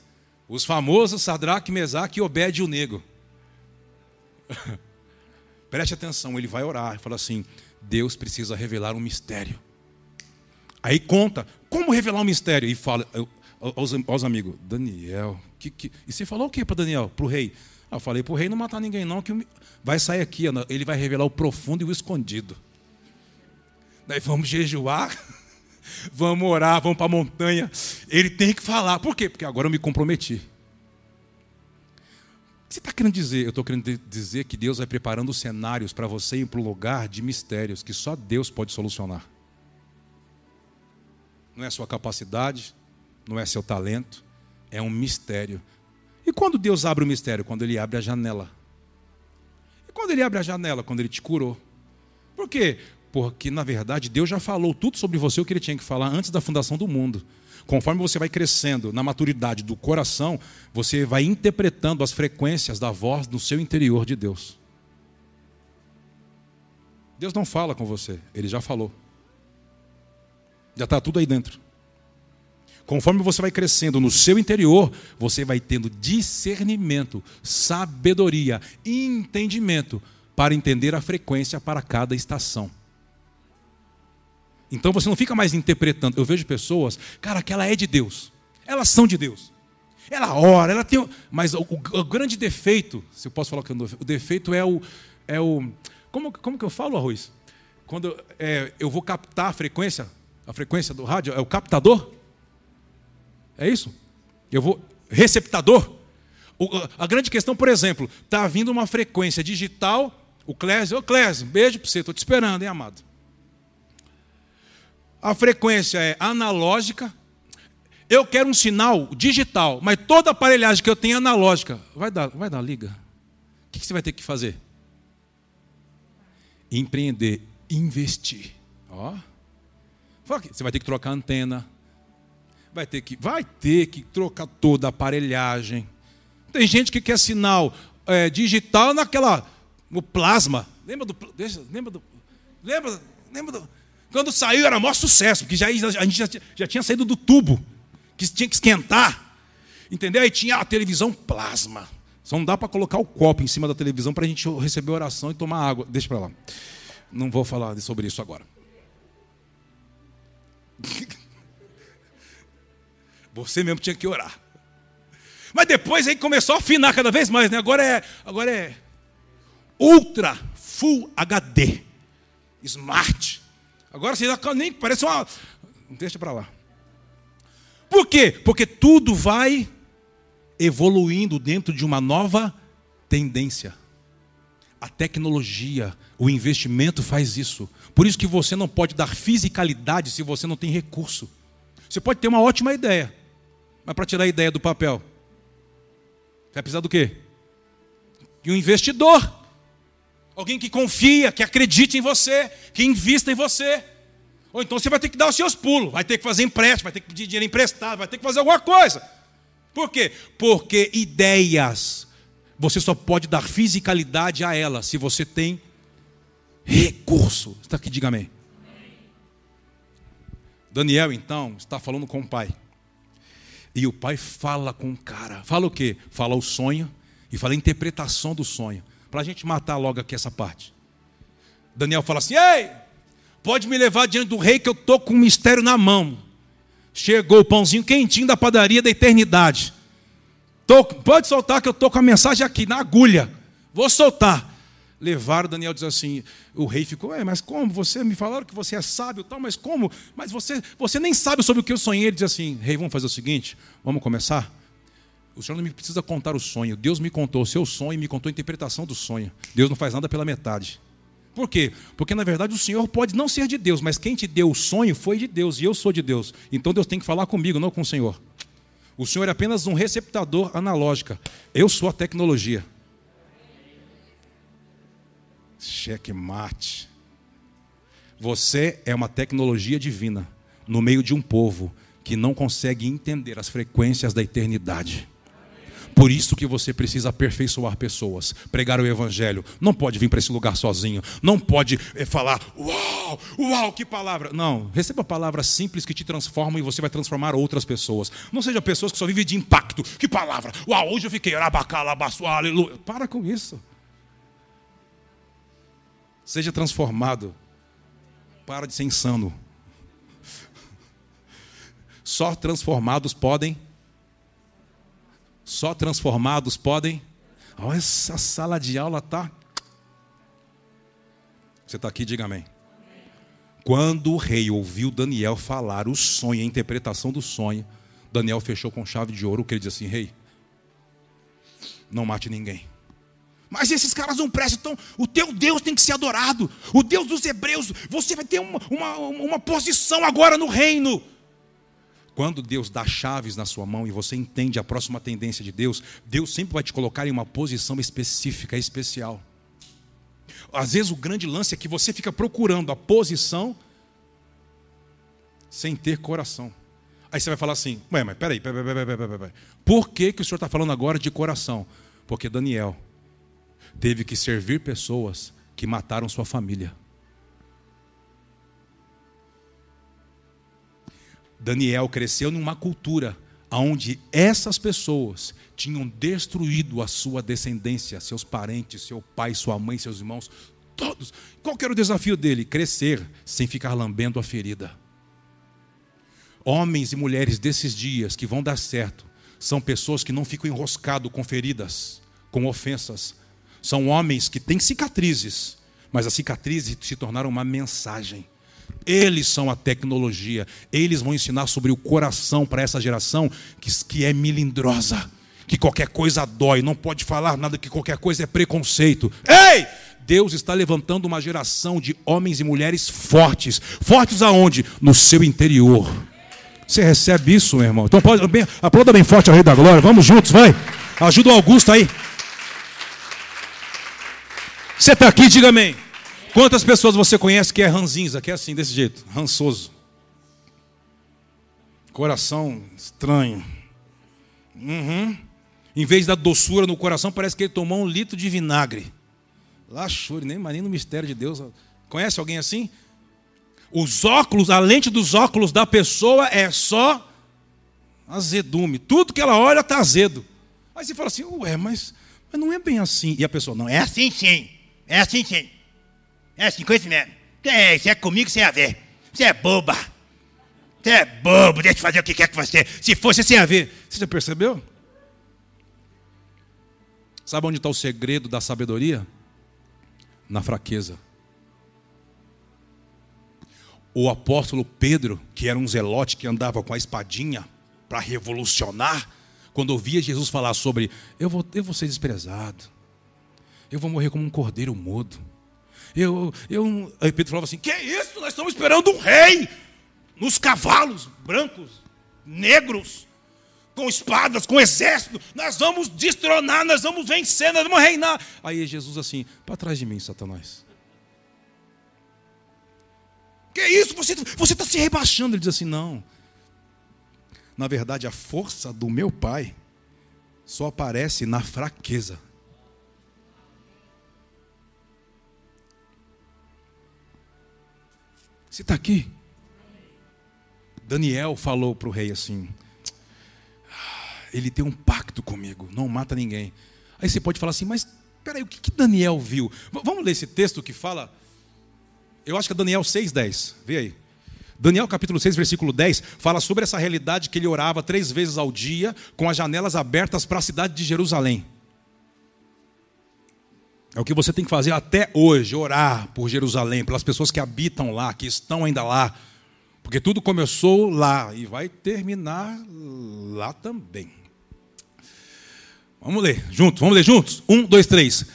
[0.47, 3.03] Os famosos Sadraque, Mesaque e Obed o Nego.
[5.69, 7.45] Preste atenção, ele vai orar e fala assim:
[7.81, 9.59] Deus precisa revelar um mistério.
[10.81, 12.67] Aí conta, como revelar um mistério?
[12.67, 13.07] E fala
[13.59, 15.91] aos, aos amigos, Daniel, que, que...
[16.07, 17.11] e você falou o que para Daniel?
[17.15, 17.53] Para o rei?
[17.91, 19.45] Ah, eu falei para o rei não matar ninguém, não, que
[19.83, 22.55] vai sair aqui, ele vai revelar o profundo e o escondido.
[24.07, 25.15] Daí vamos jejuar.
[26.11, 27.71] vamos orar, vamos para a montanha.
[28.07, 28.99] Ele tem que falar.
[28.99, 29.29] Por quê?
[29.29, 30.35] Porque agora eu me comprometi.
[30.35, 30.39] O
[32.69, 33.43] que você está querendo dizer?
[33.45, 37.07] Eu estou querendo dizer que Deus vai preparando cenários para você ir para um lugar
[37.07, 39.25] de mistérios que só Deus pode solucionar.
[41.55, 42.75] Não é sua capacidade,
[43.27, 44.23] não é seu talento,
[44.71, 45.61] é um mistério.
[46.25, 47.43] E quando Deus abre o mistério?
[47.43, 48.51] Quando Ele abre a janela.
[49.87, 50.83] E quando Ele abre a janela?
[50.83, 51.57] Quando Ele te curou.
[52.35, 52.77] Por quê?
[53.11, 56.07] Porque, na verdade, Deus já falou tudo sobre você o que Ele tinha que falar
[56.07, 57.23] antes da fundação do mundo.
[57.65, 60.39] Conforme você vai crescendo na maturidade do coração,
[60.73, 64.57] você vai interpretando as frequências da voz no seu interior de Deus.
[67.17, 68.91] Deus não fala com você, Ele já falou.
[70.75, 71.59] Já está tudo aí dentro.
[72.85, 80.01] Conforme você vai crescendo no seu interior, você vai tendo discernimento, sabedoria, entendimento
[80.35, 82.71] para entender a frequência para cada estação.
[84.71, 86.17] Então você não fica mais interpretando.
[86.17, 88.31] Eu vejo pessoas, cara, que ela é de Deus.
[88.65, 89.51] Elas são de Deus.
[90.09, 91.07] Ela ora, ela tem.
[91.29, 94.81] Mas o, o, grande defeito, se eu posso falar que o defeito é o.
[95.27, 95.71] É o
[96.11, 97.31] como, como que eu falo, Arroz?
[97.85, 100.07] Quando é, eu vou captar a frequência,
[100.45, 102.11] a frequência do rádio, é o captador?
[103.57, 103.93] É isso?
[104.51, 104.81] Eu vou.
[105.09, 105.95] Receptador?
[106.57, 110.13] O, a grande questão, por exemplo, está vindo uma frequência digital,
[110.45, 113.01] o Clésio, ô Clésio, beijo para você, estou te esperando, hein, amado?
[115.21, 117.13] A frequência é analógica.
[118.09, 121.79] Eu quero um sinal digital, mas toda aparelhagem que eu tenho é analógica.
[121.95, 122.95] Vai dar, vai dar liga.
[123.67, 124.57] O que você vai ter que fazer?
[126.71, 128.51] Empreender, investir.
[128.89, 129.15] Ó.
[130.25, 131.67] Você vai ter que trocar antena.
[132.73, 135.87] Vai ter que, vai ter que trocar toda a aparelhagem.
[136.51, 137.73] Tem gente que quer sinal
[138.05, 139.45] é, digital naquela
[139.89, 140.67] no plasma.
[140.85, 142.01] Lembra do, deixa, lembra do,
[142.63, 143.01] lembra,
[143.31, 143.69] lembra do,
[144.11, 147.63] quando saiu era maior sucesso, porque já, a gente já, já tinha saído do tubo,
[148.17, 149.35] que tinha que esquentar.
[149.91, 150.21] Entendeu?
[150.21, 151.87] Aí tinha a televisão plasma.
[152.23, 154.91] Só não dá para colocar o copo em cima da televisão para a gente receber
[154.91, 155.85] oração e tomar água.
[155.89, 156.31] Deixa para lá.
[157.11, 158.45] Não vou falar sobre isso agora.
[163.33, 164.39] Você mesmo tinha que orar.
[165.53, 167.57] Mas depois aí começou a afinar cada vez mais, né?
[167.57, 168.75] Agora é, agora é
[169.79, 171.81] Ultra Full HD.
[172.61, 173.41] Smart.
[173.91, 174.25] Agora você
[174.55, 175.25] nem parece uma.
[175.89, 176.49] Deixa para lá.
[177.89, 178.31] Por quê?
[178.31, 179.67] Porque tudo vai
[180.59, 182.53] evoluindo dentro de uma nova
[183.07, 183.73] tendência.
[184.79, 187.67] A tecnologia, o investimento faz isso.
[187.95, 191.29] Por isso que você não pode dar fisicalidade se você não tem recurso.
[191.89, 193.13] Você pode ter uma ótima ideia,
[193.83, 195.01] mas para tirar a ideia do papel,
[196.53, 197.17] vai precisar do quê?
[198.43, 199.38] De um investidor.
[200.39, 203.83] Alguém que confia, que acredite em você, que invista em você.
[204.53, 206.83] Ou então você vai ter que dar os seus pulos, vai ter que fazer empréstimo,
[206.83, 209.05] vai ter que pedir dinheiro emprestado, vai ter que fazer alguma coisa.
[209.73, 210.13] Por quê?
[210.37, 212.07] Porque ideias,
[212.57, 215.61] você só pode dar fisicalidade a elas se você tem
[216.63, 217.57] recurso.
[217.61, 218.29] Está aqui, diga amém.
[220.71, 222.47] Daniel, então, está falando com o pai.
[223.75, 225.43] E o pai fala com o cara.
[225.43, 225.97] Fala o quê?
[226.09, 226.89] Fala o sonho
[227.29, 228.81] e fala a interpretação do sonho.
[229.09, 230.73] Para a gente matar logo aqui essa parte.
[231.75, 232.69] Daniel fala assim: Ei,
[233.41, 236.17] pode me levar diante do rei que eu estou com um mistério na mão.
[236.93, 239.73] Chegou o pãozinho quentinho da padaria da eternidade.
[240.67, 243.31] Tô, pode soltar que eu estou com a mensagem aqui, na agulha.
[243.73, 244.47] Vou soltar.
[245.01, 247.71] Levaram, Daniel diz assim, o rei ficou, é, mas como?
[247.71, 249.89] Você me falaram que você é sábio tal, mas como?
[250.13, 252.07] Mas você, você nem sabe sobre o que eu sonhei.
[252.07, 254.51] Ele diz assim, rei, vamos fazer o seguinte, vamos começar?
[255.35, 256.75] O Senhor não me precisa contar o sonho.
[256.75, 259.31] Deus me contou o seu sonho e me contou a interpretação do sonho.
[259.55, 260.79] Deus não faz nada pela metade.
[261.33, 261.71] Por quê?
[261.95, 264.55] Porque na verdade o Senhor pode não ser de Deus, mas quem te deu o
[264.55, 266.33] sonho foi de Deus e eu sou de Deus.
[266.51, 268.19] Então Deus tem que falar comigo, não com o Senhor.
[268.97, 271.17] O Senhor é apenas um receptador analógico.
[271.53, 272.65] Eu sou a tecnologia.
[275.57, 276.89] Cheque mate.
[278.19, 280.27] Você é uma tecnologia divina
[280.67, 281.73] no meio de um povo
[282.03, 285.07] que não consegue entender as frequências da eternidade.
[285.99, 289.43] Por isso que você precisa aperfeiçoar pessoas, pregar o evangelho.
[289.59, 291.01] Não pode vir para esse lugar sozinho.
[291.21, 294.31] Não pode é, falar, uau, uau, que palavra.
[294.31, 298.09] Não, receba palavras simples que te transformam e você vai transformar outras pessoas.
[298.31, 299.83] Não seja pessoas que só vivem de impacto.
[299.83, 300.53] Que palavra?
[300.65, 302.77] Uau, hoje eu fiquei arabacalabaçu, aleluia.
[302.85, 303.61] Para com isso.
[306.23, 307.35] Seja transformado.
[308.45, 309.33] Para de ser insano.
[312.05, 313.57] Só transformados podem
[315.49, 317.01] só transformados podem.
[317.57, 319.31] Olha, essa sala de aula tá.
[321.65, 322.45] Você está aqui, diga amém.
[323.65, 327.65] Quando o rei ouviu Daniel falar o sonho, a interpretação do sonho,
[328.11, 330.13] Daniel fechou com chave de ouro, que ele diz assim: Rei,
[331.89, 332.67] não mate ninguém.
[333.49, 337.07] Mas esses caras não prestam, então o teu Deus tem que ser adorado, o Deus
[337.07, 341.01] dos hebreus, você vai ter uma, uma, uma posição agora no reino.
[342.19, 345.81] Quando Deus dá chaves na sua mão e você entende a próxima tendência de Deus,
[346.05, 349.23] Deus sempre vai te colocar em uma posição específica, especial.
[350.51, 353.55] Às vezes o grande lance é que você fica procurando a posição
[355.49, 356.53] sem ter coração.
[357.09, 359.33] Aí você vai falar assim: Ué, mas peraí, peraí, peraí, peraí, peraí, peraí.
[359.63, 361.65] Por que, que o senhor está falando agora de coração?
[362.05, 362.75] Porque Daniel
[363.79, 366.75] teve que servir pessoas que mataram sua família.
[371.39, 373.17] Daniel cresceu numa cultura
[373.51, 379.99] onde essas pessoas tinham destruído a sua descendência, seus parentes, seu pai, sua mãe, seus
[379.99, 380.29] irmãos,
[380.75, 381.13] todos.
[381.41, 382.45] Qual era o desafio dele?
[382.45, 384.77] Crescer sem ficar lambendo a ferida.
[386.45, 389.05] Homens e mulheres desses dias que vão dar certo
[389.37, 393.15] são pessoas que não ficam enroscados com feridas, com ofensas.
[393.61, 395.57] São homens que têm cicatrizes,
[395.91, 398.25] mas as cicatrizes se tornaram uma mensagem.
[398.85, 400.47] Eles são a tecnologia.
[400.71, 405.09] Eles vão ensinar sobre o coração para essa geração que, que é milindrosa,
[405.47, 409.11] que qualquer coisa dói, não pode falar nada, que qualquer coisa é preconceito.
[409.27, 409.65] Ei!
[410.05, 413.61] Deus está levantando uma geração de homens e mulheres fortes.
[413.79, 414.65] Fortes aonde?
[414.81, 415.87] No seu interior.
[416.65, 417.85] Você recebe isso, meu irmão?
[417.85, 419.81] Então pode, bem, aplauda bem forte ao Rei da Glória.
[419.81, 420.55] Vamos juntos, vai.
[420.99, 421.87] Ajuda o Augusto aí.
[424.77, 425.75] Você está aqui, diga amém.
[426.33, 429.71] Quantas pessoas você conhece que é ranzinza, que é assim, desse jeito, rançoso?
[431.91, 433.43] Coração estranho.
[434.55, 435.17] Uhum.
[435.75, 438.91] Em vez da doçura no coração, parece que ele tomou um litro de vinagre.
[439.67, 441.41] Laxure, nem, nem no mistério de Deus.
[441.87, 442.69] Conhece alguém assim?
[443.71, 447.07] Os óculos, a lente dos óculos da pessoa é só
[448.07, 448.79] azedume.
[448.79, 450.25] Tudo que ela olha está azedo.
[450.75, 451.93] Aí você fala assim, ué, mas,
[452.31, 453.15] mas não é bem assim.
[453.17, 454.49] E a pessoa, não, é assim sim.
[454.87, 455.49] É assim sim.
[456.39, 457.11] É assim, com esse mesmo.
[457.43, 458.77] É, você é comigo, é a ver.
[459.11, 459.77] Você é boba.
[460.81, 462.65] Você é bobo, deixa eu fazer o que quer que você.
[462.81, 463.69] Se fosse sem a ver.
[463.89, 464.63] Você já percebeu?
[467.25, 469.05] Sabe onde está o segredo da sabedoria?
[470.29, 470.97] Na fraqueza.
[473.93, 477.45] O apóstolo Pedro, que era um zelote que andava com a espadinha
[477.89, 479.09] para revolucionar,
[479.53, 482.63] quando ouvia Jesus falar sobre eu vou, eu vou ser desprezado,
[483.69, 485.19] eu vou morrer como um cordeiro mudo,
[485.95, 488.19] eu, eu, aí Pedro falava assim: Que isso?
[488.19, 489.47] Nós estamos esperando um rei
[490.15, 491.81] nos cavalos brancos,
[492.25, 493.07] negros,
[493.75, 495.19] com espadas, com exército.
[495.33, 498.19] Nós vamos destronar, nós vamos vencer, nós vamos reinar.
[498.43, 500.65] Aí Jesus assim: Para trás de mim, Satanás.
[503.53, 503.95] Que isso?
[503.95, 505.35] Você está se rebaixando.
[505.35, 506.03] Ele diz assim: Não.
[507.57, 509.53] Na verdade, a força do meu pai
[510.45, 512.19] só aparece na fraqueza.
[518.59, 519.07] Você está aqui?
[520.85, 522.49] Daniel falou para o rei assim:
[523.71, 526.51] ah, ele tem um pacto comigo, não mata ninguém.
[527.01, 527.87] Aí você pode falar assim, mas
[528.21, 529.49] peraí, o que, que Daniel viu?
[529.71, 531.09] V vamos ler esse texto que fala.
[532.25, 533.53] Eu acho que é Daniel 6,10.
[533.65, 533.95] Vê aí.
[534.59, 538.51] Daniel capítulo 6, versículo 10, fala sobre essa realidade que ele orava três vezes ao
[538.51, 541.45] dia, com as janelas abertas para a cidade de Jerusalém.
[543.99, 547.39] É o que você tem que fazer até hoje, orar por Jerusalém, pelas pessoas que
[547.41, 549.13] habitam lá, que estão ainda lá.
[549.83, 552.57] Porque tudo começou lá e vai terminar
[553.33, 554.09] lá também.
[556.01, 557.43] Vamos ler juntos, vamos ler juntos?
[557.49, 558.25] Um, dois, três.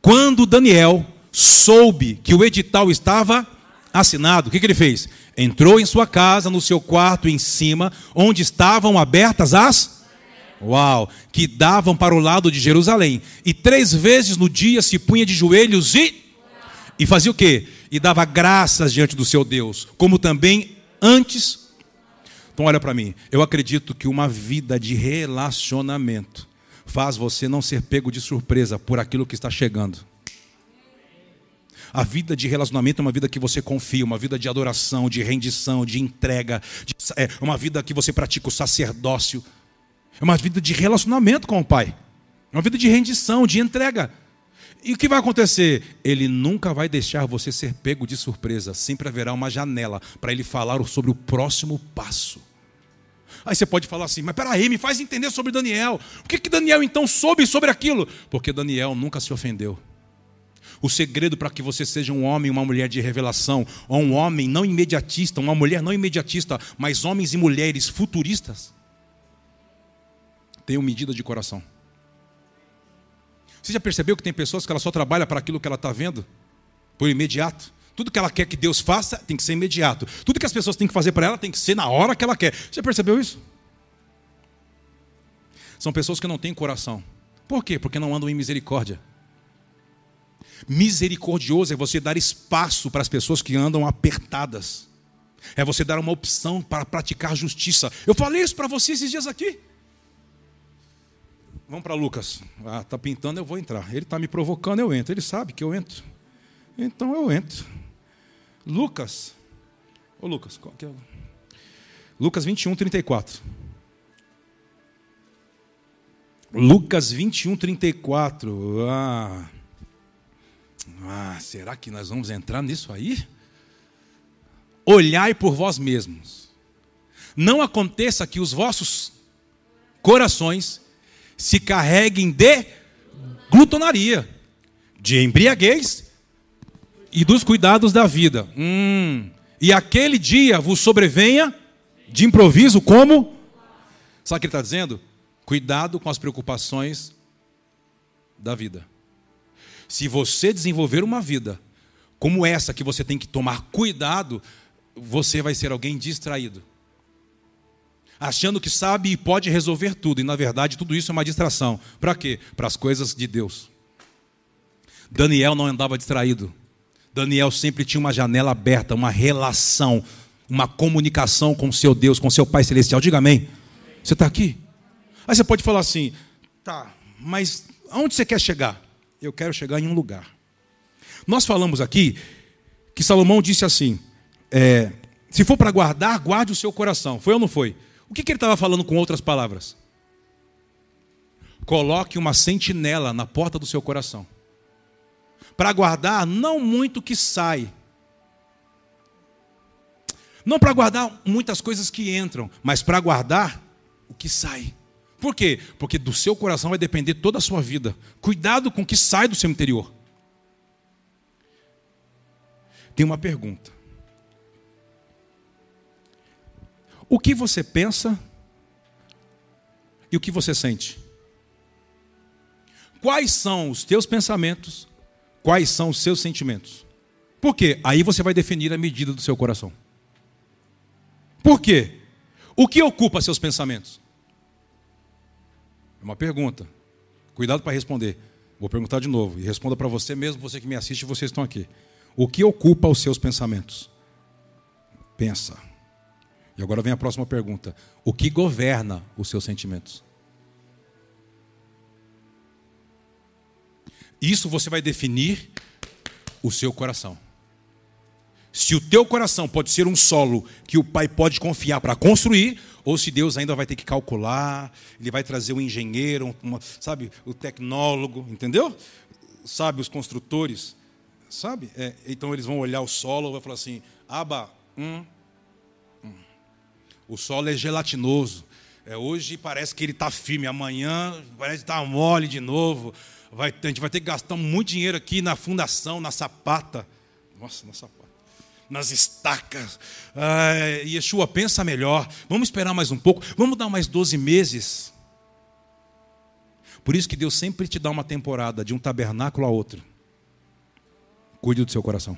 [0.00, 3.46] Quando Daniel soube que o edital estava
[3.94, 5.08] assinado, o que, que ele fez?
[5.36, 10.01] Entrou em sua casa, no seu quarto em cima, onde estavam abertas as
[10.64, 11.08] Uau!
[11.30, 13.20] Que davam para o lado de Jerusalém.
[13.44, 16.22] E três vezes no dia se punha de joelhos e.
[16.98, 17.66] E fazia o quê?
[17.90, 19.88] E dava graças diante do seu Deus.
[19.96, 21.70] Como também antes.
[22.54, 23.14] Então, olha para mim.
[23.30, 26.48] Eu acredito que uma vida de relacionamento
[26.84, 29.98] faz você não ser pego de surpresa por aquilo que está chegando.
[31.92, 35.22] A vida de relacionamento é uma vida que você confia, uma vida de adoração, de
[35.22, 39.44] rendição, de entrega, de, é uma vida que você pratica o sacerdócio.
[40.22, 41.92] É uma vida de relacionamento com o Pai.
[42.52, 44.08] É uma vida de rendição, de entrega.
[44.84, 45.82] E o que vai acontecer?
[46.04, 48.72] Ele nunca vai deixar você ser pego de surpresa.
[48.72, 52.40] Sempre haverá uma janela para ele falar sobre o próximo passo.
[53.44, 55.98] Aí você pode falar assim, mas peraí, me faz entender sobre Daniel.
[56.24, 58.06] O que, que Daniel então soube sobre aquilo?
[58.30, 59.76] Porque Daniel nunca se ofendeu.
[60.80, 64.46] O segredo para que você seja um homem, uma mulher de revelação, ou um homem
[64.46, 68.72] não imediatista, uma mulher não imediatista, mas homens e mulheres futuristas,
[70.66, 71.62] tenham medida de coração.
[73.62, 75.92] Você já percebeu que tem pessoas que ela só trabalha para aquilo que ela está
[75.92, 76.26] vendo?
[76.98, 77.72] Por imediato.
[77.94, 80.06] Tudo que ela quer que Deus faça tem que ser imediato.
[80.24, 82.24] Tudo que as pessoas têm que fazer para ela tem que ser na hora que
[82.24, 82.54] ela quer.
[82.54, 83.38] Você percebeu isso?
[85.78, 87.02] São pessoas que não têm coração.
[87.46, 87.78] Por quê?
[87.78, 89.00] Porque não andam em misericórdia.
[90.68, 94.88] Misericordioso é você dar espaço para as pessoas que andam apertadas.
[95.56, 97.92] É você dar uma opção para praticar justiça.
[98.06, 99.58] Eu falei isso para você esses dias aqui.
[101.72, 102.42] Vamos para Lucas.
[102.66, 103.88] Ah, tá pintando, eu vou entrar.
[103.88, 105.14] Ele está me provocando, eu entro.
[105.14, 106.04] Ele sabe que eu entro.
[106.76, 107.64] Então eu entro.
[108.66, 109.34] Lucas.
[110.20, 110.90] Ô Lucas, qual que é?
[112.20, 113.40] Lucas 21, 34.
[116.52, 118.86] Lucas 21, 34.
[118.90, 119.48] Ah.
[121.04, 123.26] ah, será que nós vamos entrar nisso aí?
[124.84, 126.50] Olhai por vós mesmos.
[127.34, 129.10] Não aconteça que os vossos
[130.02, 130.82] corações
[131.42, 132.64] se carreguem de
[133.50, 134.28] glutonaria,
[135.00, 136.12] de embriaguez
[137.10, 138.48] e dos cuidados da vida.
[138.56, 139.28] Hum,
[139.60, 141.52] e aquele dia vos sobrevenha
[142.08, 143.36] de improviso como?
[144.22, 145.00] Sabe o que ele está dizendo?
[145.44, 147.12] Cuidado com as preocupações
[148.38, 148.86] da vida.
[149.88, 151.60] Se você desenvolver uma vida
[152.20, 154.40] como essa que você tem que tomar cuidado,
[154.94, 156.62] você vai ser alguém distraído.
[158.22, 161.80] Achando que sabe e pode resolver tudo, e na verdade tudo isso é uma distração.
[162.00, 162.38] Para quê?
[162.56, 163.68] Para as coisas de Deus.
[165.10, 166.54] Daniel não andava distraído.
[167.12, 170.04] Daniel sempre tinha uma janela aberta, uma relação,
[170.48, 173.00] uma comunicação com seu Deus, com seu Pai Celestial.
[173.00, 173.48] Diga amém.
[174.04, 174.56] Você está aqui?
[175.26, 176.12] Aí você pode falar assim,
[176.62, 178.80] tá, mas aonde você quer chegar?
[179.20, 180.30] Eu quero chegar em um lugar.
[181.26, 182.16] Nós falamos aqui
[182.94, 183.98] que Salomão disse assim:
[184.48, 184.92] é,
[185.28, 187.18] se for para guardar, guarde o seu coração.
[187.18, 187.74] Foi ou não foi?
[188.12, 189.74] O que, que ele estava falando com outras palavras?
[191.64, 194.26] Coloque uma sentinela na porta do seu coração.
[195.56, 197.72] Para guardar, não muito que sai.
[200.44, 203.62] Não para guardar muitas coisas que entram, mas para guardar
[204.10, 204.74] o que sai.
[205.18, 205.58] Por quê?
[205.78, 207.96] Porque do seu coração vai depender toda a sua vida.
[208.20, 209.90] Cuidado com o que sai do seu interior.
[212.94, 213.72] Tem uma pergunta.
[217.12, 218.18] O que você pensa
[220.10, 220.98] e o que você sente?
[223.02, 224.88] Quais são os teus pensamentos?
[225.42, 226.86] Quais são os seus sentimentos?
[227.38, 227.78] Por quê?
[227.84, 229.70] Aí você vai definir a medida do seu coração.
[231.42, 232.00] Por quê?
[232.56, 234.00] O que ocupa seus pensamentos?
[236.00, 236.66] É uma pergunta.
[237.34, 238.16] Cuidado para responder.
[238.58, 239.38] Vou perguntar de novo.
[239.38, 241.68] E responda para você mesmo, você que me assiste, vocês estão aqui.
[242.16, 243.90] O que ocupa os seus pensamentos?
[245.14, 245.71] Pensa.
[246.56, 247.74] E agora vem a próxima pergunta:
[248.04, 250.02] O que governa os seus sentimentos?
[254.20, 255.50] Isso você vai definir
[256.42, 257.18] o seu coração.
[258.52, 262.60] Se o teu coração pode ser um solo que o pai pode confiar para construir,
[262.84, 267.10] ou se Deus ainda vai ter que calcular, ele vai trazer um engenheiro, uma, sabe,
[267.24, 268.76] o tecnólogo, entendeu?
[269.44, 270.76] Sabe, os construtores,
[271.30, 271.70] sabe?
[271.76, 275.04] É, então eles vão olhar o solo e vão falar assim: aba, hum.
[277.12, 278.42] O solo é gelatinoso.
[278.86, 282.94] É, hoje parece que ele está firme, amanhã parece que está mole de novo.
[283.30, 286.86] Vai, a gente vai ter que gastar muito dinheiro aqui na fundação, na sapata.
[287.38, 288.00] Nossa, na sapata
[288.70, 289.78] nas estacas.
[290.16, 290.54] Ah,
[290.86, 292.08] Yeshua, pensa melhor.
[292.26, 293.20] Vamos esperar mais um pouco.
[293.36, 294.94] Vamos dar mais 12 meses.
[296.82, 299.82] Por isso que Deus sempre te dá uma temporada de um tabernáculo a outro.
[301.42, 302.16] Cuide do seu coração.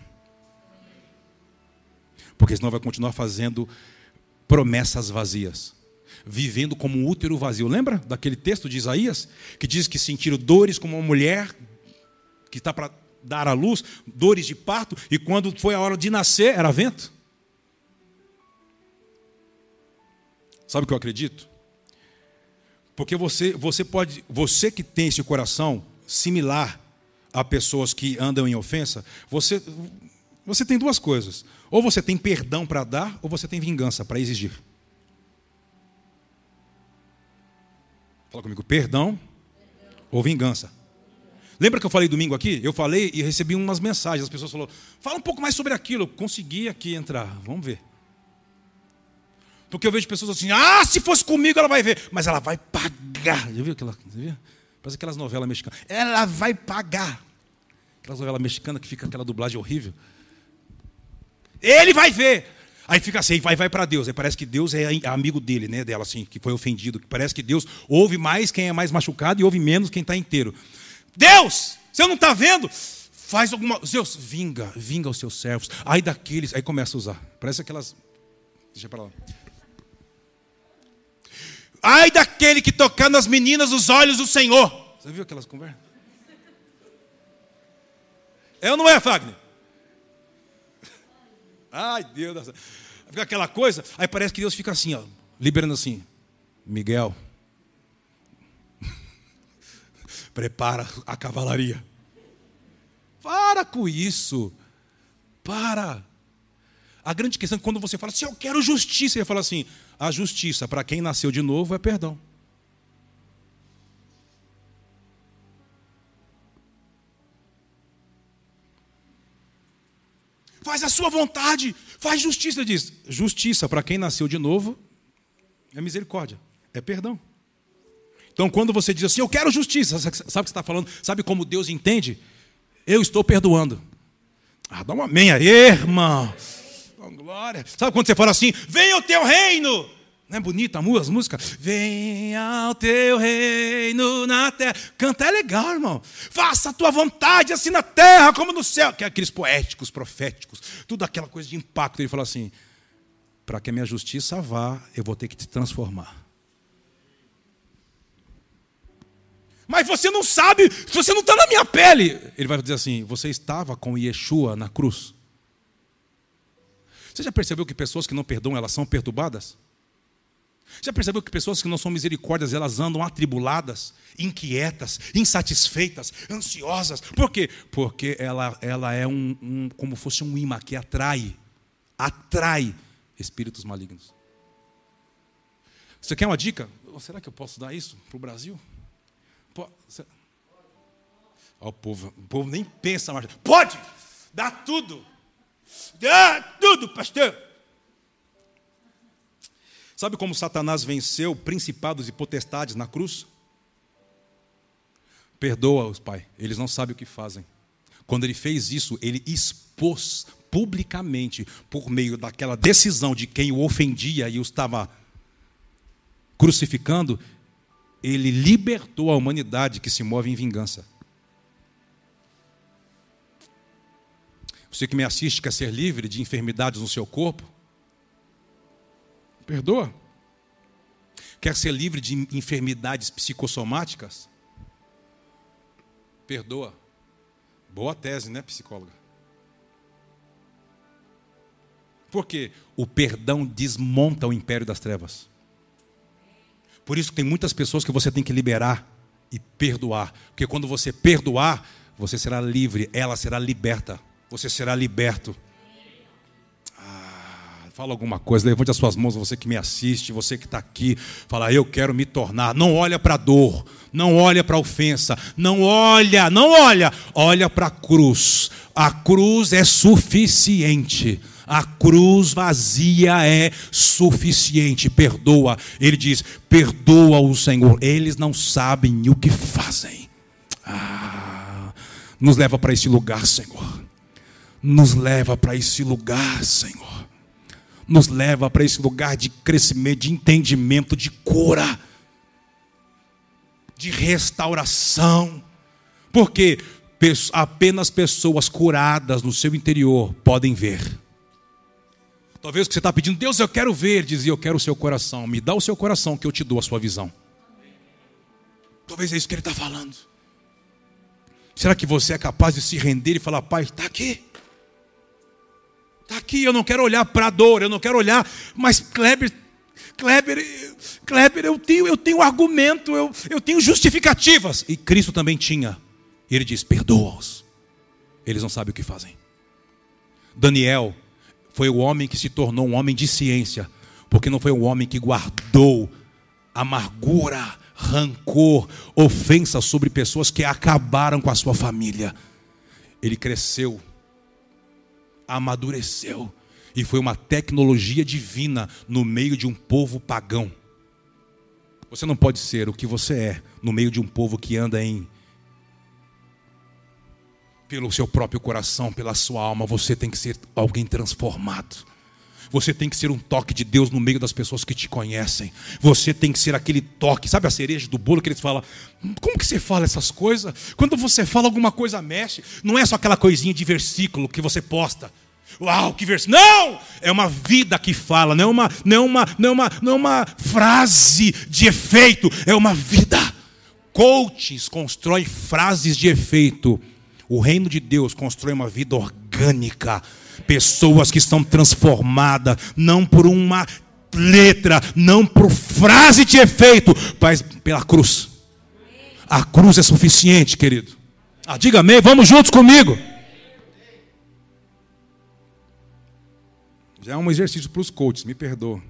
[2.39, 3.69] Porque senão vai continuar fazendo
[4.47, 5.75] promessas vazias.
[6.27, 7.69] Vivendo como um útero vazio.
[7.69, 9.29] Lembra daquele texto de Isaías?
[9.59, 11.55] Que diz que sentiram dores como uma mulher
[12.51, 12.91] que está para
[13.25, 17.13] dar à luz, dores de parto, e quando foi a hora de nascer, era vento.
[20.69, 21.49] Sabe o que eu acredito?
[22.95, 26.81] Porque você, você pode, você que tem esse coração similar
[27.33, 29.61] a pessoas que andam em ofensa, você,
[30.47, 31.45] você tem duas coisas.
[31.75, 34.53] Ou você tem perdão para dar, ou você tem vingança para exigir.
[38.31, 39.19] Fala comigo, perdão
[40.09, 40.73] ou vingança.
[41.59, 42.61] Lembra que eu falei domingo aqui?
[42.63, 44.23] Eu falei e recebi umas mensagens.
[44.23, 44.71] As pessoas falaram:
[45.01, 46.05] fala um pouco mais sobre aquilo.
[46.05, 47.27] Eu consegui aqui entrar.
[47.45, 47.81] Vamos ver.
[49.69, 52.09] Porque eu vejo pessoas assim: ah, se fosse comigo ela vai ver.
[52.13, 53.53] Mas ela vai pagar.
[53.53, 53.91] Já viu aquela?
[53.91, 54.37] Já viu?
[54.81, 55.81] Parece aquelas novelas mexicanas.
[55.89, 57.21] Ela vai pagar.
[58.01, 59.93] Aquelas novelas mexicanas que fica aquela dublagem horrível.
[61.65, 62.47] Ele vai ver.
[62.87, 64.07] Aí fica assim, vai, vai para Deus.
[64.07, 65.85] Aí parece que Deus é amigo dele, né?
[65.85, 67.01] Dela, assim, que foi ofendido.
[67.09, 70.55] Parece que Deus ouve mais quem é mais machucado e ouve menos quem está inteiro.
[71.17, 72.69] Deus, você não está vendo?
[72.69, 73.81] Faz alguma.
[73.81, 75.71] Deus, vinga, vinga os seus servos.
[75.85, 76.55] Aí daqueles.
[76.55, 77.23] Aí começa a usar.
[77.41, 77.97] Parece aquelas.
[78.75, 79.11] Deixa para lá.
[81.83, 84.71] Ai daquele que tocar nas meninas os olhos do Senhor.
[85.01, 85.79] Você viu aquelas conversas?
[88.61, 89.35] É ou não é, Fagner?
[91.77, 92.51] Ai, Deus.
[93.09, 93.85] Fica aquela coisa.
[93.99, 95.03] Aí parece que Deus fica assim, ó,
[95.41, 96.05] liberando assim.
[96.65, 97.15] Miguel,
[100.33, 101.85] prepara a cavalaria.
[103.21, 104.53] Para com isso.
[105.43, 106.03] Para.
[107.05, 109.67] A grande questão é que quando você fala assim, eu quero justiça, ele fala assim:
[109.99, 112.19] a justiça para quem nasceu de novo é perdão.
[120.65, 122.91] Faz a sua vontade, faz justiça, diz.
[123.07, 124.79] Justiça para quem nasceu de novo
[125.75, 126.41] é misericórdia,
[126.73, 127.21] é perdão.
[128.33, 130.89] Então, quando você diz assim, eu quero justiça, sabe o que você está falando?
[131.03, 132.19] Sabe como Deus entende?
[132.87, 133.81] Eu estou perdoando.
[134.69, 136.35] Ah, dá uma amém aí, irmão.
[137.17, 137.65] Glória.
[137.77, 139.89] Sabe quando você fala assim, venha o teu reino?
[140.29, 141.37] Não é bonita a música?
[141.59, 144.75] Venha o teu reino na terra.
[144.97, 146.01] Cantar é legal, irmão.
[146.03, 148.93] Faça a tua vontade, assim na terra como no céu.
[148.93, 152.01] Que é aqueles poéticos, proféticos, tudo aquela coisa de impacto.
[152.01, 152.51] Ele fala assim:
[153.45, 156.25] para que a minha justiça vá, eu vou ter que te transformar.
[159.67, 162.19] Mas você não sabe, você não está na minha pele.
[162.37, 165.15] Ele vai dizer assim: você estava com Yeshua na cruz.
[167.13, 169.57] Você já percebeu que pessoas que não perdoam, elas são perturbadas?
[170.83, 177.01] Já percebeu que pessoas que não são misericórdias, elas andam atribuladas, inquietas, insatisfeitas, ansiosas?
[177.01, 177.49] Por quê?
[177.71, 181.37] Porque ela, ela é um, um como fosse um imã que atrai,
[181.97, 182.75] atrai
[183.19, 184.15] espíritos malignos.
[186.01, 186.69] Você quer uma dica?
[187.01, 188.61] Será que eu posso dar isso para o Brasil?
[191.61, 193.27] o povo, o povo nem pensa mais.
[193.43, 193.79] Pode!
[194.33, 195.05] Dá tudo!
[195.99, 197.35] Dá tudo, pastor!
[200.05, 203.27] Sabe como Satanás venceu principados e potestades na cruz?
[205.41, 207.43] Perdoa-os, Pai, eles não sabem o que fazem.
[208.07, 214.29] Quando ele fez isso, ele expôs publicamente, por meio daquela decisão de quem o ofendia
[214.29, 214.91] e o estava
[216.37, 217.19] crucificando,
[218.03, 220.87] ele libertou a humanidade que se move em vingança.
[224.71, 227.54] Você que me assiste quer ser livre de enfermidades no seu corpo?
[229.47, 229.93] Perdoa.
[231.41, 234.29] Quer ser livre de enfermidades psicossomáticas?
[236.27, 236.75] Perdoa.
[237.69, 238.93] Boa tese, né, psicóloga?
[242.11, 245.29] Porque o perdão desmonta o império das trevas.
[246.85, 248.89] Por isso tem muitas pessoas que você tem que liberar
[249.33, 250.13] e perdoar.
[250.29, 251.69] Porque quando você perdoar,
[251.99, 253.99] você será livre, ela será liberta.
[254.31, 255.37] Você será liberto.
[257.75, 260.97] Fala alguma coisa, levante as suas mãos, você que me assiste, você que está aqui,
[261.27, 262.55] fala, eu quero me tornar.
[262.55, 267.51] Não olha para a dor, não olha para a ofensa, não olha, não olha, olha
[267.51, 268.49] para a cruz.
[268.73, 271.21] A cruz é suficiente.
[271.45, 274.89] A cruz vazia é suficiente.
[274.89, 275.59] Perdoa.
[275.81, 277.77] Ele diz: perdoa o Senhor.
[277.83, 280.09] Eles não sabem o que fazem.
[280.65, 281.73] Ah,
[282.21, 283.83] nos leva para esse lugar, Senhor.
[284.63, 287.04] Nos leva para esse lugar, Senhor.
[287.87, 291.79] Nos leva para esse lugar de crescimento, de entendimento, de cura,
[293.77, 295.43] de restauração.
[296.13, 296.59] Porque
[297.33, 300.99] apenas pessoas curadas no seu interior podem ver.
[302.41, 304.77] Talvez o que você está pedindo, Deus, eu quero ver, dizia, eu quero o seu
[304.77, 305.27] coração.
[305.27, 307.11] Me dá o seu coração que eu te dou a sua visão.
[308.87, 309.97] Talvez é isso que ele está falando.
[311.55, 314.23] Será que você é capaz de se render e falar, Pai, está aqui?
[316.05, 319.33] Está aqui, eu não quero olhar para a dor, eu não quero olhar, mas Kleber,
[319.97, 320.45] Kleber,
[321.07, 324.65] Kleber, eu tenho, eu tenho argumento, eu, eu tenho justificativas.
[324.69, 325.79] E Cristo também tinha.
[326.31, 327.45] Ele diz: perdoa-os.
[328.27, 329.17] Eles não sabem o que fazem.
[330.35, 330.95] Daniel
[331.53, 333.71] foi o homem que se tornou um homem de ciência,
[334.11, 335.89] porque não foi um homem que guardou
[336.55, 342.15] amargura, rancor, ofensa sobre pessoas que acabaram com a sua família.
[343.03, 343.81] Ele cresceu,
[345.27, 346.33] amadureceu,
[346.75, 350.51] e foi uma tecnologia divina no meio de um povo pagão.
[351.91, 354.83] Você não pode ser o que você é no meio de um povo que anda
[354.83, 355.07] em
[357.69, 361.85] pelo seu próprio coração, pela sua alma, você tem que ser alguém transformado.
[362.51, 365.53] Você tem que ser um toque de Deus no meio das pessoas que te conhecem.
[365.81, 368.63] Você tem que ser aquele toque, sabe a cereja do bolo que eles falam?
[369.21, 370.55] Como que você fala essas coisas?
[370.77, 374.63] Quando você fala alguma coisa mexe, não é só aquela coisinha de versículo que você
[374.63, 375.11] posta.
[375.61, 376.39] Uau, que versículo.
[376.39, 376.79] Não!
[377.01, 379.93] É uma vida que fala, não é uma, não é uma, não é uma, não
[379.93, 383.19] é uma frase de efeito, é uma vida.
[383.93, 386.81] Coaches constroem frases de efeito.
[387.29, 390.03] O reino de Deus constrói uma vida orgânica
[390.47, 393.67] Pessoas que estão transformadas, não por uma
[394.15, 398.29] letra, não por frase de efeito, mas pela cruz.
[399.27, 400.93] A cruz é suficiente, querido.
[401.47, 402.97] Ah, diga amém, vamos juntos comigo.
[407.03, 408.83] Já é um exercício para os coaches, me perdoa.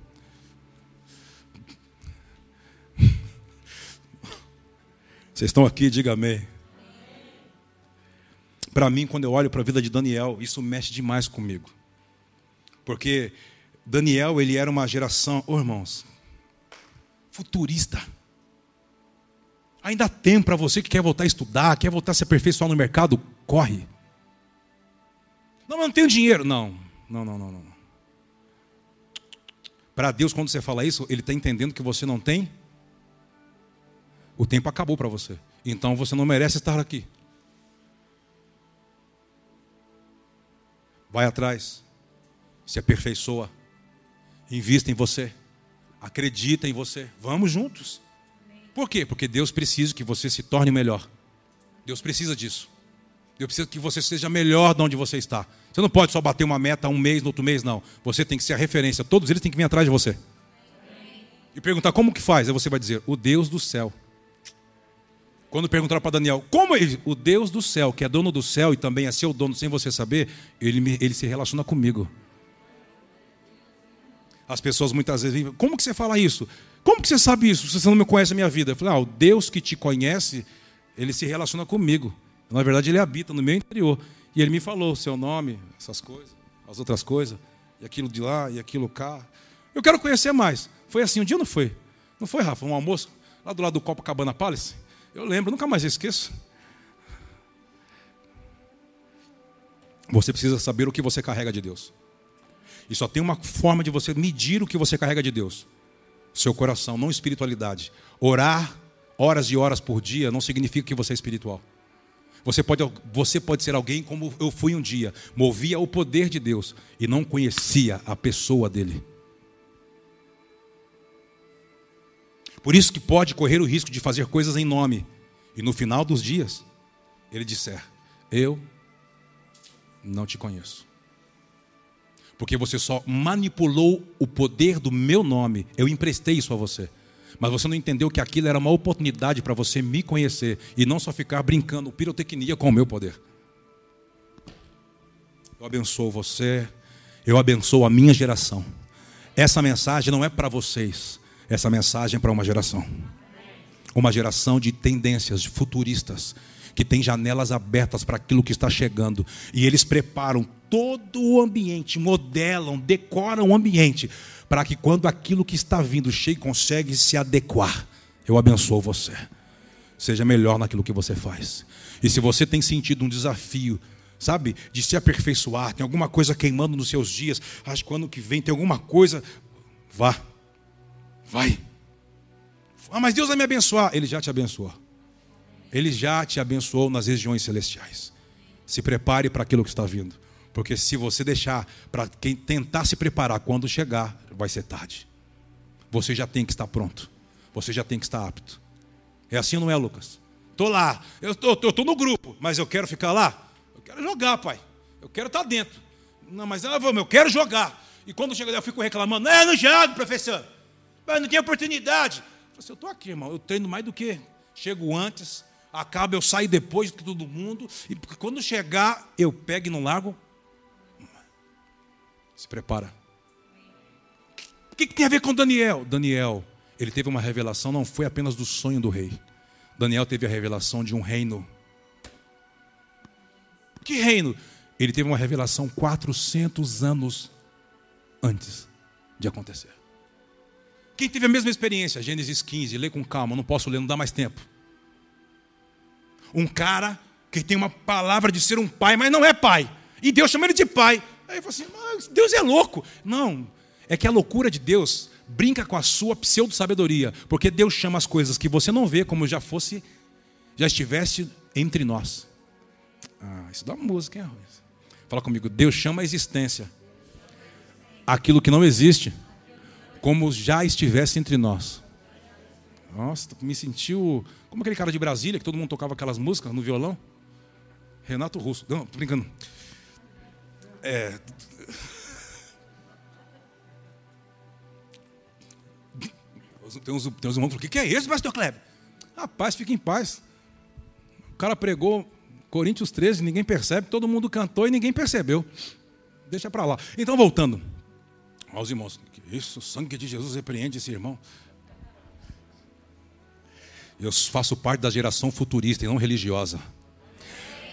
[5.35, 6.47] Vocês estão aqui, diga amém.
[8.75, 11.71] Para mim, quando eu olho para a vida de Daniel, isso mexe demais comigo.
[12.85, 13.33] Porque
[13.87, 16.05] Daniel, ele era uma geração, oh, irmãos,
[17.31, 18.03] futurista.
[19.81, 22.77] Ainda tempo para você que quer voltar a estudar, quer voltar a se aperfeiçoar no
[22.77, 23.17] mercado,
[23.47, 23.87] corre.
[25.69, 26.45] Não, não tenho dinheiro.
[26.45, 26.75] Não,
[27.09, 27.53] não, não, não.
[27.53, 27.75] não.
[29.95, 32.51] Para Deus, quando você fala isso, Ele está entendendo que você não tem.
[34.37, 35.39] O tempo acabou para você.
[35.65, 37.07] Então você não merece estar aqui.
[41.15, 41.85] Vai atrás,
[42.67, 43.49] se aperfeiçoa,
[44.51, 45.33] invista em você,
[46.01, 47.09] acredita em você.
[47.21, 48.01] Vamos juntos.
[48.75, 49.07] Por quê?
[49.07, 51.09] Porque Deus precisa que você se torne melhor.
[51.87, 52.69] Deus precisa disso.
[53.39, 55.47] Deus precisa que você seja melhor de onde você está.
[55.73, 57.81] Você não pode só bater uma meta um mês, no outro mês, não.
[58.03, 59.05] Você tem que ser a referência.
[59.05, 60.19] Todos eles têm que vir atrás de você.
[61.55, 62.49] E perguntar como que faz.
[62.49, 63.93] Aí você vai dizer, o Deus do céu.
[65.55, 68.73] Quando perguntaram para Daniel, como ele, o Deus do céu, que é dono do céu
[68.73, 70.29] e também é seu dono sem você saber,
[70.61, 72.11] ele, me, ele se relaciona comigo.
[74.49, 76.49] As pessoas muitas vezes dizem, como que você fala isso?
[76.83, 77.69] Como que você sabe isso?
[77.69, 78.73] Se você não me conhece a minha vida.
[78.73, 80.45] Eu falei, ah, o Deus que te conhece,
[80.99, 82.13] ele se relaciona comigo.
[82.51, 83.97] Na verdade, ele habita no meu interior.
[84.35, 86.35] E ele me falou seu nome, essas coisas,
[86.69, 87.39] as outras coisas,
[87.81, 89.25] e aquilo de lá, e aquilo cá.
[89.73, 90.69] Eu quero conhecer mais.
[90.89, 91.73] Foi assim, um dia não foi?
[92.19, 92.67] Não foi, Rafa?
[92.67, 93.09] Um almoço
[93.47, 94.83] lá do lado do Copacabana Palace?
[95.15, 96.33] Eu lembro, nunca mais esqueço.
[100.11, 101.93] Você precisa saber o que você carrega de Deus.
[102.91, 105.67] E só tem uma forma de você medir o que você carrega de Deus:
[106.33, 107.93] seu coração, não espiritualidade.
[108.21, 108.77] Orar
[109.17, 111.63] horas e horas por dia não significa que você é espiritual.
[112.45, 116.39] Você pode, você pode ser alguém como eu fui um dia, movia o poder de
[116.39, 119.03] Deus e não conhecia a pessoa dele.
[122.65, 125.07] Por isso que pode correr o risco de fazer coisas em nome.
[125.55, 126.65] E no final dos dias,
[127.31, 127.85] ele disser:
[128.33, 128.59] Eu
[130.03, 130.87] não te conheço.
[132.39, 135.67] Porque você só manipulou o poder do meu nome.
[135.77, 136.89] Eu emprestei isso a você.
[137.39, 140.99] Mas você não entendeu que aquilo era uma oportunidade para você me conhecer e não
[140.99, 143.21] só ficar brincando pirotecnia com o meu poder.
[145.61, 146.67] Eu abençoo você,
[147.27, 148.65] eu abençoo a minha geração.
[149.37, 152.85] Essa mensagem não é para vocês, essa mensagem para uma geração.
[153.95, 156.35] Uma geração de tendências, de futuristas,
[156.75, 159.25] que tem janelas abertas para aquilo que está chegando.
[159.53, 164.11] E eles preparam todo o ambiente, modelam, decoram o ambiente,
[164.49, 167.87] para que quando aquilo que está vindo chegue, consegue se adequar.
[168.27, 169.13] Eu abençoo você.
[169.97, 171.65] Seja melhor naquilo que você faz.
[172.03, 173.81] E se você tem sentido um desafio,
[174.19, 178.21] sabe, de se aperfeiçoar, tem alguma coisa queimando nos seus dias, acho que ano que
[178.21, 179.23] vem tem alguma coisa,
[179.97, 180.21] vá
[181.35, 181.59] Vai.
[182.93, 183.91] Ah, mas Deus vai me abençoar.
[183.93, 184.73] Ele já te abençoou.
[185.73, 188.13] Ele já te abençoou nas regiões celestiais.
[188.65, 190.15] Se prepare para aquilo que está vindo.
[190.53, 195.09] Porque se você deixar para quem tentar se preparar quando chegar, vai ser tarde.
[195.91, 197.11] Você já tem que estar pronto.
[197.53, 198.63] Você já tem que estar apto.
[199.29, 200.21] É assim, não é, Lucas?
[200.53, 203.51] Estou lá, eu estou no grupo, mas eu quero ficar lá.
[203.75, 204.61] Eu quero jogar, pai.
[205.03, 205.83] Eu quero estar dentro.
[206.31, 207.85] Não, mas ah, eu quero jogar.
[208.07, 209.25] E quando chega eu fico reclamando.
[209.25, 210.54] Não, eu não jogo, professor.
[211.07, 212.23] Mas não tem oportunidade.
[212.57, 213.31] Eu, falei eu estou aqui, irmão.
[213.31, 214.21] Eu treino mais do que.
[214.55, 217.69] Chego antes, acaba, eu saio depois de todo mundo.
[217.91, 220.17] E quando chegar, eu pego e não largo.
[222.37, 222.93] Se prepara.
[224.73, 225.85] O que, que tem a ver com Daniel?
[225.85, 226.45] Daniel,
[226.79, 229.13] ele teve uma revelação, não foi apenas do sonho do rei.
[229.79, 231.47] Daniel teve a revelação de um reino.
[233.85, 234.35] Que reino?
[234.79, 237.31] Ele teve uma revelação 400 anos
[238.23, 238.67] antes
[239.19, 239.71] de acontecer.
[240.97, 242.03] Quem teve a mesma experiência?
[242.03, 244.41] Gênesis 15, lê com calma, não posso ler, não dá mais tempo.
[246.33, 246.99] Um cara
[247.31, 249.69] que tem uma palavra de ser um pai, mas não é pai.
[250.03, 251.03] E Deus chama ele de pai.
[251.27, 252.85] Aí eu falo assim, mas Deus é louco.
[253.05, 253.47] Não,
[253.89, 258.07] é que a loucura de Deus brinca com a sua pseudo-sabedoria, porque Deus chama as
[258.07, 259.83] coisas que você não vê como já fosse,
[260.57, 262.27] já estivesse entre nós.
[263.21, 264.31] Ah, isso dá música, hein?
[265.09, 266.71] Fala comigo, Deus chama a existência
[268.07, 269.13] aquilo que não existe,
[270.05, 271.83] como já estivesse entre nós.
[272.95, 276.61] Nossa, me sentiu como aquele cara de Brasília que todo mundo tocava aquelas músicas no
[276.61, 276.95] violão.
[278.03, 278.67] Renato Russo.
[278.69, 279.25] Não, tô brincando.
[280.83, 281.19] É.
[286.85, 288.61] Tem uns, tem uns irmãos que falam, o que é isso, pastor Kleber?
[289.17, 290.21] Rapaz, fica em paz.
[291.33, 292.11] O cara pregou
[292.51, 295.45] Coríntios 13, ninguém percebe, todo mundo cantou e ninguém percebeu.
[296.29, 296.77] Deixa para lá.
[296.99, 297.74] Então, voltando.
[298.55, 299.01] Aos irmãos,
[299.33, 301.19] isso, o sangue de Jesus repreende esse irmão.
[303.99, 306.61] Eu faço parte da geração futurista e não religiosa.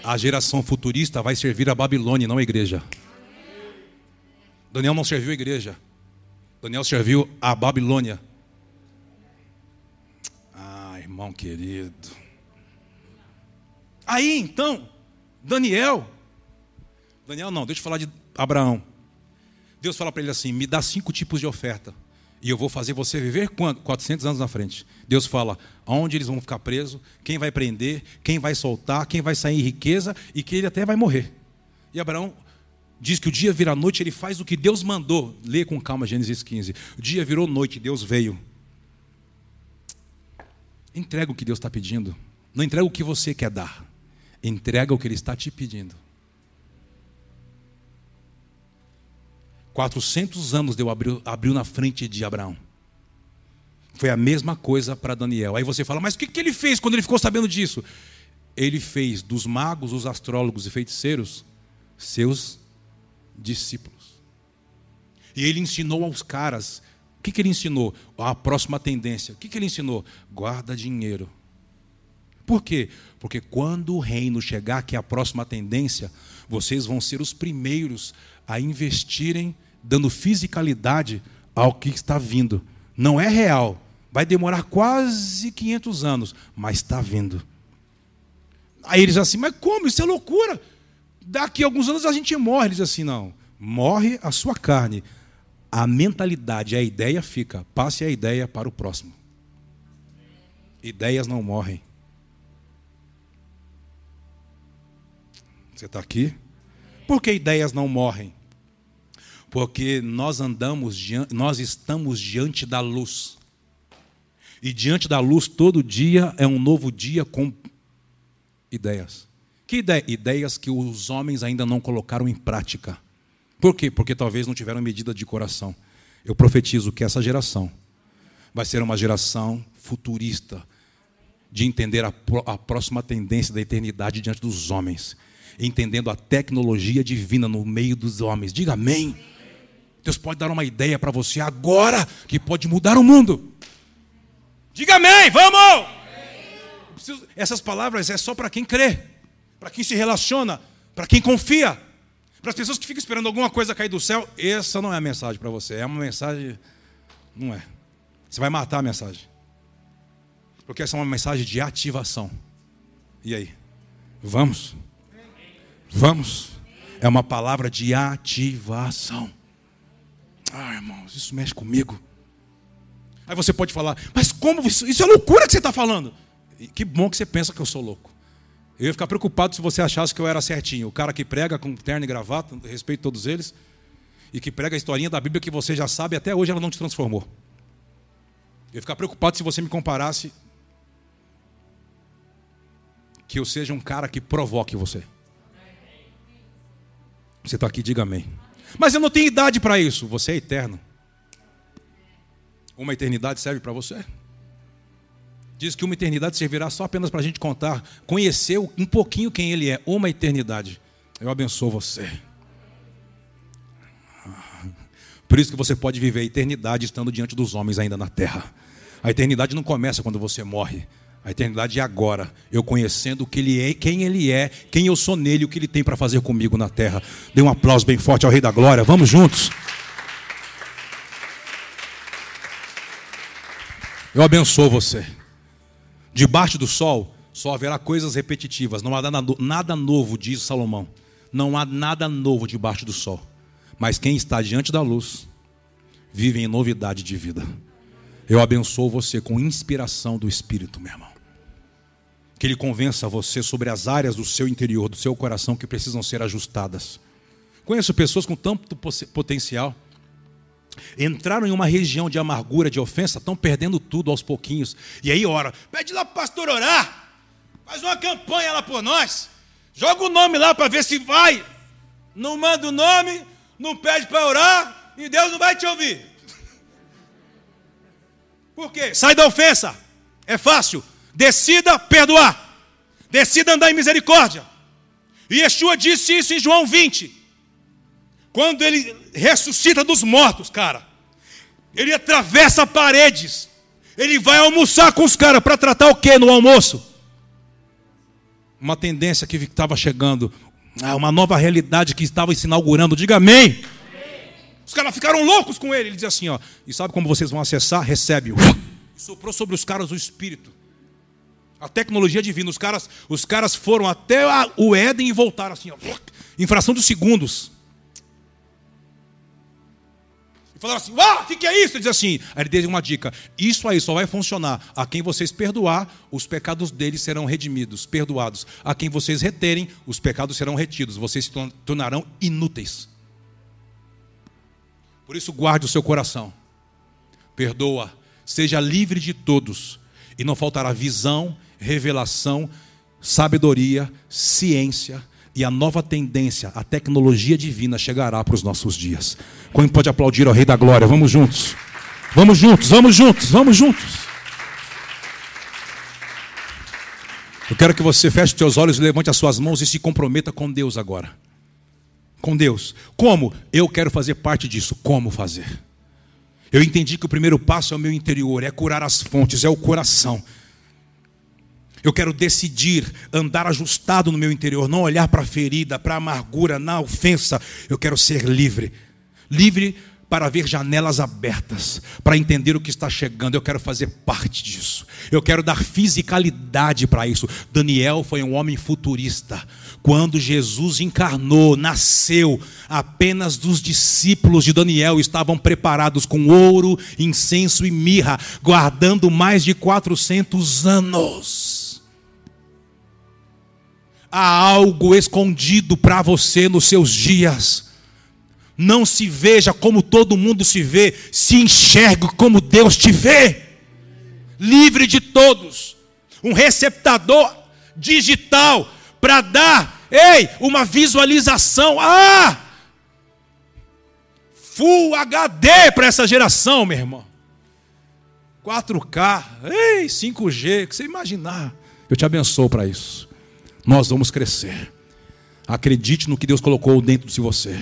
[0.04, 2.82] A geração futurista vai servir a Babilônia, não a igreja.
[4.72, 5.78] Daniel não serviu a igreja.
[6.62, 8.20] Daniel serviu a Babilônia.
[10.54, 12.10] Ah, irmão querido.
[14.08, 14.90] Aí então,
[15.44, 16.10] Daniel.
[17.28, 18.91] Daniel não, deixa eu falar de Abraão.
[19.82, 21.94] Deus fala para ele assim: me dá cinco tipos de oferta.
[22.42, 23.82] E eu vou fazer você viver quanto?
[23.82, 24.86] 400 anos na frente.
[25.08, 29.36] Deus fala aonde eles vão ficar presos, quem vai prender, quem vai soltar, quem vai
[29.36, 31.32] sair em riqueza e que ele até vai morrer.
[31.94, 32.34] E Abraão
[33.00, 35.38] diz que o dia vira noite, ele faz o que Deus mandou.
[35.46, 36.74] Lê com calma Gênesis 15.
[36.98, 38.40] O dia virou noite, Deus veio.
[40.96, 42.16] Entrega o que Deus está pedindo.
[42.54, 43.86] Não entrega o que você quer dar.
[44.44, 45.96] Entrega o que Ele está te pedindo.
[49.74, 52.58] 400 anos Deus abriu, abriu na frente de Abraão.
[53.96, 55.56] Foi a mesma coisa para Daniel.
[55.56, 57.84] Aí você fala, mas o que, que ele fez quando ele ficou sabendo disso?
[58.56, 61.46] Ele fez dos magos, os astrólogos e feiticeiros
[61.98, 62.60] seus
[63.38, 64.22] discípulos.
[65.36, 66.82] E ele ensinou aos caras.
[67.20, 67.94] O que, que ele ensinou?
[68.18, 69.34] A próxima tendência.
[69.34, 70.04] O que, que ele ensinou?
[70.32, 71.30] Guarda dinheiro.
[72.46, 72.90] Por quê?
[73.20, 76.12] Porque quando o reino chegar, que é a próxima tendência,
[76.50, 78.14] vocês vão ser os primeiros
[78.52, 81.22] a investirem dando fisicalidade
[81.56, 82.62] ao que está vindo.
[82.96, 83.82] Não é real.
[84.12, 87.42] Vai demorar quase 500 anos, mas está vindo.
[88.84, 89.88] Aí eles assim, mas como?
[89.88, 90.62] Isso é loucura.
[91.26, 92.68] Daqui a alguns anos a gente morre.
[92.68, 93.34] Eles assim, não.
[93.58, 95.02] Morre a sua carne.
[95.72, 97.66] A mentalidade, a ideia fica.
[97.74, 99.14] Passe a ideia para o próximo.
[100.84, 101.82] Ideias não morrem.
[105.74, 106.34] Você está aqui?
[107.08, 108.34] Por que ideias não morrem?
[109.52, 110.98] Porque nós andamos,
[111.30, 113.38] nós estamos diante da luz.
[114.64, 117.52] E diante da luz, todo dia é um novo dia com
[118.72, 119.28] ideias.
[119.68, 120.04] Que ideia?
[120.08, 122.98] Ideias que os homens ainda não colocaram em prática.
[123.60, 123.92] Por quê?
[123.92, 125.76] Porque talvez não tiveram medida de coração.
[126.24, 127.70] Eu profetizo que essa geração
[128.54, 130.64] vai ser uma geração futurista,
[131.52, 132.14] de entender a,
[132.46, 135.18] a próxima tendência da eternidade diante dos homens,
[135.60, 138.54] entendendo a tecnologia divina no meio dos homens.
[138.54, 139.16] Diga amém.
[140.04, 143.54] Deus pode dar uma ideia para você agora que pode mudar o mundo.
[144.74, 145.88] Diga amém, vamos!
[147.36, 149.00] Essas palavras é só para quem crê,
[149.60, 150.62] para quem se relaciona,
[150.96, 151.80] para quem confia.
[152.42, 155.02] Para as pessoas que ficam esperando alguma coisa cair do céu, essa não é a
[155.02, 155.76] mensagem para você.
[155.76, 156.58] É uma mensagem.
[157.36, 157.62] Não é.
[158.28, 159.30] Você vai matar a mensagem.
[160.66, 162.32] Porque essa é uma mensagem de ativação.
[163.24, 163.54] E aí?
[164.24, 164.76] Vamos?
[165.92, 166.50] Vamos?
[167.00, 169.32] É uma palavra de ativação.
[170.54, 172.02] Ah, irmãos, isso mexe comigo.
[173.26, 176.14] Aí você pode falar, mas como isso, isso é loucura que você está falando?
[176.60, 178.12] E que bom que você pensa que eu sou louco.
[178.78, 180.88] Eu ia ficar preocupado se você achasse que eu era certinho.
[180.88, 183.54] O cara que prega com terno e gravata, respeito todos eles,
[184.34, 186.70] e que prega a historinha da Bíblia que você já sabe, até hoje ela não
[186.70, 187.28] te transformou.
[188.72, 190.34] Eu ia ficar preocupado se você me comparasse
[193.28, 195.04] que eu seja um cara que provoque você.
[197.44, 198.28] Você está aqui, diga amém.
[198.78, 200.08] Mas eu não tenho idade para isso.
[200.08, 200.80] Você é eterno.
[202.78, 204.04] Uma eternidade serve para você?
[205.58, 209.52] Diz que uma eternidade servirá só apenas para a gente contar, conhecer um pouquinho quem
[209.52, 209.80] Ele é.
[209.86, 210.82] Uma eternidade.
[211.20, 212.10] Eu abençoo você.
[215.28, 218.52] Por isso que você pode viver a eternidade estando diante dos homens ainda na terra.
[219.04, 220.88] A eternidade não começa quando você morre.
[221.24, 225.16] A eternidade é agora, eu conhecendo que ele é, quem ele é, quem eu sou
[225.16, 227.02] nele, o que ele tem para fazer comigo na terra.
[227.34, 228.84] Dê um aplauso bem forte ao Rei da Glória.
[228.84, 229.52] Vamos juntos.
[234.16, 235.06] Eu abençoo você.
[236.12, 239.02] Debaixo do sol só haverá coisas repetitivas, não há
[239.40, 240.88] nada novo, diz Salomão.
[241.32, 243.22] Não há nada novo debaixo do sol.
[243.80, 245.30] Mas quem está diante da luz
[246.12, 247.48] vive em novidade de vida.
[248.28, 251.12] Eu abençoo você com inspiração do Espírito, meu irmão.
[252.40, 256.02] Que Ele convença você sobre as áreas do seu interior, do seu coração que precisam
[256.02, 257.00] ser ajustadas.
[257.66, 259.76] Conheço pessoas com tanto potencial.
[260.98, 264.76] Entraram em uma região de amargura, de ofensa, estão perdendo tudo aos pouquinhos.
[265.04, 267.10] E aí ora, pede lá para o pastor orar.
[267.66, 269.30] Faz uma campanha lá por nós.
[269.74, 271.46] Joga o nome lá para ver se vai.
[272.16, 273.26] Não manda o nome,
[273.58, 276.11] não pede para orar e Deus não vai te ouvir.
[278.56, 278.94] Por quê?
[278.94, 279.76] Sai da ofensa.
[280.26, 280.84] É fácil.
[281.14, 282.50] Decida perdoar.
[283.10, 284.44] Decida andar em misericórdia.
[285.30, 287.20] E Yeshua disse isso em João 20.
[288.34, 290.86] Quando ele ressuscita dos mortos, cara.
[291.76, 293.50] Ele atravessa paredes.
[293.98, 296.86] Ele vai almoçar com os caras para tratar o que no almoço?
[298.60, 300.32] Uma tendência que estava chegando,
[300.82, 302.96] ah, uma nova realidade que estava se inaugurando.
[302.96, 303.64] Diga amém.
[304.72, 305.90] Os caras ficaram loucos com ele.
[305.90, 307.84] Ele diz assim: ó, e sabe como vocês vão acessar?
[307.84, 308.32] Recebe.
[308.96, 310.50] E soprou sobre os caras o Espírito.
[311.60, 312.50] A tecnologia divina.
[312.50, 315.76] Os caras, os caras foram até o Éden e voltaram assim, ó,
[316.40, 317.52] em de segundos.
[320.56, 321.74] E falaram assim: ah, o que, que é isso?
[321.74, 324.72] Ele diz assim: aí ele deu uma dica: isso aí só vai funcionar.
[324.74, 328.48] A quem vocês perdoar, os pecados deles serão redimidos, perdoados.
[328.64, 330.96] A quem vocês reterem, os pecados serão retidos.
[330.96, 331.32] Vocês se
[331.66, 332.91] tornarão inúteis.
[335.12, 336.32] Por isso, guarde o seu coração.
[337.36, 337.92] Perdoa.
[338.26, 339.78] Seja livre de todos.
[340.18, 342.50] E não faltará visão, revelação,
[343.02, 345.04] sabedoria, ciência
[345.36, 349.18] e a nova tendência, a tecnologia divina chegará para os nossos dias.
[349.54, 350.88] Quem pode aplaudir ao Rei da Glória?
[350.88, 351.58] Vamos juntos.
[352.16, 353.98] Vamos juntos, vamos juntos, vamos juntos.
[357.50, 360.32] Eu quero que você feche os seus olhos, levante as suas mãos e se comprometa
[360.32, 361.14] com Deus agora
[362.22, 362.74] com Deus.
[362.96, 363.34] Como?
[363.52, 364.76] Eu quero fazer parte disso.
[364.76, 365.60] Como fazer?
[366.52, 369.50] Eu entendi que o primeiro passo é o meu interior, é curar as fontes, é
[369.50, 370.22] o coração.
[371.84, 375.98] Eu quero decidir andar ajustado no meu interior, não olhar para a ferida, para a
[375.98, 377.42] amargura, na ofensa.
[377.68, 378.72] Eu quero ser livre.
[379.30, 379.76] Livre
[380.12, 383.36] para ver janelas abertas, para entender o que está chegando.
[383.36, 384.86] Eu quero fazer parte disso.
[385.10, 387.30] Eu quero dar fisicalidade para isso.
[387.50, 389.42] Daniel foi um homem futurista.
[389.82, 397.72] Quando Jesus encarnou, nasceu, apenas dos discípulos de Daniel estavam preparados com ouro, incenso e
[397.72, 401.82] mirra, guardando mais de 400 anos.
[404.12, 407.71] Há algo escondido para você nos seus dias
[408.62, 413.42] não se veja como todo mundo se vê, se enxergue como Deus te vê.
[414.40, 415.76] Livre de todos.
[416.24, 417.36] Um receptador
[417.76, 421.80] digital para dar, ei, uma visualização.
[421.80, 422.40] Ah!
[424.54, 427.06] Full HD para essa geração, meu irmão.
[428.46, 431.54] 4K, ei, 5G, que você imaginar.
[431.90, 433.10] Eu te abençoo para isso.
[433.66, 434.72] Nós vamos crescer.
[435.48, 437.60] Acredite no que Deus colocou dentro de você.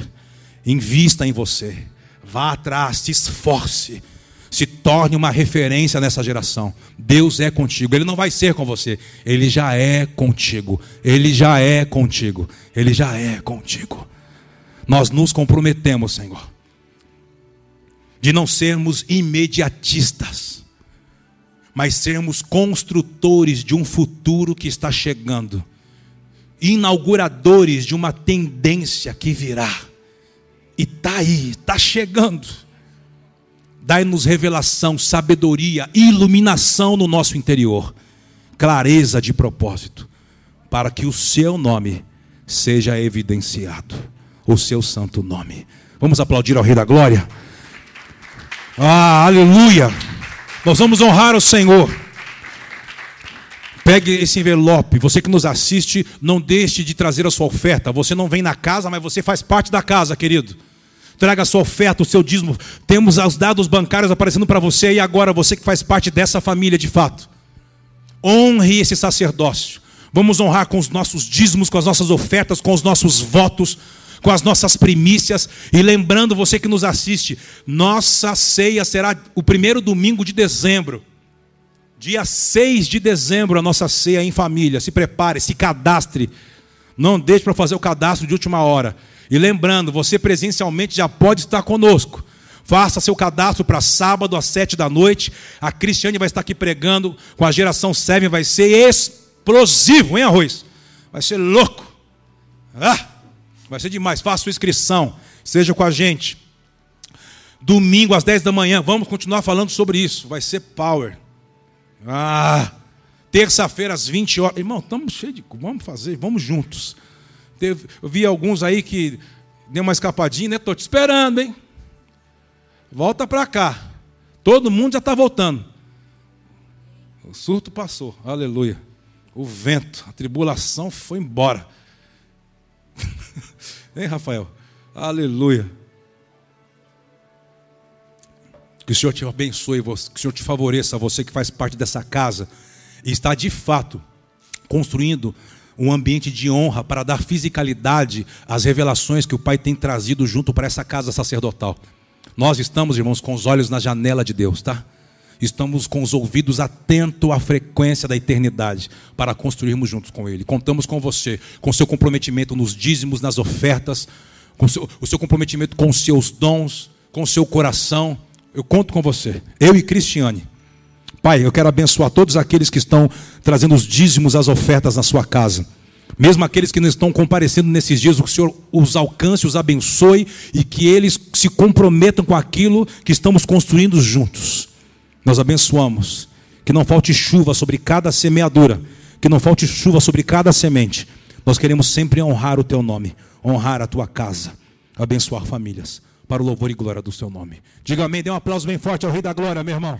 [0.66, 1.78] Invista em você.
[2.24, 4.03] Vá atrás, se esforce.
[4.51, 6.74] Se torne uma referência nessa geração.
[6.97, 7.95] Deus é contigo.
[7.95, 8.97] Ele não vai ser com você.
[9.26, 10.82] Ele já é contigo.
[11.03, 12.49] Ele já é contigo.
[12.76, 14.07] Ele já é contigo.
[14.88, 16.49] Nós nos comprometemos, Senhor,
[18.20, 20.66] de não sermos imediatistas,
[21.76, 25.64] mas sermos construtores de um futuro que está chegando,
[26.60, 29.88] inauguradores de uma tendência que virá.
[30.80, 32.47] E está aí, está chegando.
[33.82, 37.93] Dai-nos revelação, sabedoria, iluminação no nosso interior,
[38.58, 40.08] clareza de propósito,
[40.70, 42.05] para que o seu nome
[42.47, 43.93] seja evidenciado,
[44.47, 45.67] o seu santo nome.
[45.99, 47.28] Vamos aplaudir ao Rei da Glória?
[48.78, 49.93] Ah, aleluia!
[50.63, 51.93] Nós vamos honrar o Senhor.
[53.83, 54.97] Pegue esse envelope.
[54.99, 57.91] Você que nos assiste, não deixe de trazer a sua oferta.
[57.91, 60.68] Você não vem na casa, mas você faz parte da casa, querido
[61.20, 62.58] traga a sua oferta, o seu dízimo.
[62.87, 66.79] Temos os dados bancários aparecendo para você e agora você que faz parte dessa família
[66.79, 67.29] de fato.
[68.24, 69.82] Honre esse sacerdócio.
[70.12, 73.78] Vamos honrar com os nossos dízimos, com as nossas ofertas, com os nossos votos,
[74.21, 75.47] com as nossas primícias.
[75.71, 77.37] E lembrando você que nos assiste,
[77.67, 81.04] nossa ceia será o primeiro domingo de dezembro.
[82.00, 84.79] Dia 6 de dezembro, a nossa ceia em família.
[84.79, 86.29] Se prepare, se cadastre.
[86.97, 88.96] Não deixe para fazer o cadastro de última hora.
[89.30, 92.24] E lembrando, você presencialmente já pode estar conosco.
[92.64, 95.32] Faça seu cadastro para sábado às sete da noite.
[95.60, 98.28] A Cristiane vai estar aqui pregando com a geração 7.
[98.28, 100.66] Vai ser explosivo, hein, Arroz?
[101.12, 101.86] Vai ser louco.
[102.80, 103.08] Ah,
[103.70, 104.22] vai ser demais.
[104.22, 105.16] Faça sua inscrição.
[105.43, 106.38] Seja com a gente.
[107.62, 110.28] Domingo às 10 da manhã, vamos continuar falando sobre isso.
[110.28, 111.18] Vai ser power.
[112.08, 112.72] Ah,
[113.32, 114.58] terça-feira às 20 horas.
[114.58, 115.43] Irmão, estamos cheios de.
[115.56, 116.96] Vamos fazer, vamos juntos.
[117.59, 119.19] Teve, eu vi alguns aí que
[119.67, 120.55] deu uma escapadinha, né?
[120.55, 121.55] Estou te esperando, hein?
[122.91, 123.91] Volta para cá.
[124.43, 125.65] Todo mundo já está voltando.
[127.23, 128.81] O surto passou, aleluia.
[129.36, 131.67] O vento, a tribulação foi embora.
[133.95, 134.49] hein, Rafael?
[134.95, 135.69] Aleluia.
[138.86, 142.03] Que o Senhor te abençoe, que o Senhor te favoreça, você que faz parte dessa
[142.03, 142.49] casa
[143.05, 144.01] e está de fato
[144.67, 145.36] construindo
[145.80, 150.54] um ambiente de honra para dar fisicalidade às revelações que o Pai tem trazido junto
[150.54, 151.78] para essa casa sacerdotal.
[152.36, 154.84] Nós estamos, irmãos, com os olhos na janela de Deus, tá?
[155.42, 160.43] Estamos com os ouvidos atentos à frequência da eternidade para construirmos juntos com Ele.
[160.43, 164.08] Contamos com você, com seu comprometimento nos dízimos, nas ofertas,
[164.58, 168.18] com seu, o seu comprometimento com os seus dons, com o seu coração
[168.54, 170.43] eu conto com você, eu e Cristiane.
[171.21, 173.09] Pai, eu quero abençoar todos aqueles que estão
[173.43, 175.66] trazendo os dízimos, as ofertas na sua casa.
[176.17, 180.63] Mesmo aqueles que não estão comparecendo nesses dias, o Senhor os alcance, os abençoe e
[180.63, 184.70] que eles se comprometam com aquilo que estamos construindo juntos.
[185.24, 186.28] Nós abençoamos.
[186.66, 188.79] Que não falte chuva sobre cada semeadura,
[189.20, 191.08] que não falte chuva sobre cada semente.
[191.43, 194.54] Nós queremos sempre honrar o teu nome, honrar a tua casa,
[194.96, 197.59] abençoar famílias para o louvor e glória do seu nome.
[197.83, 200.00] Diga amém, dê um aplauso bem forte ao Rei da Glória, meu irmão.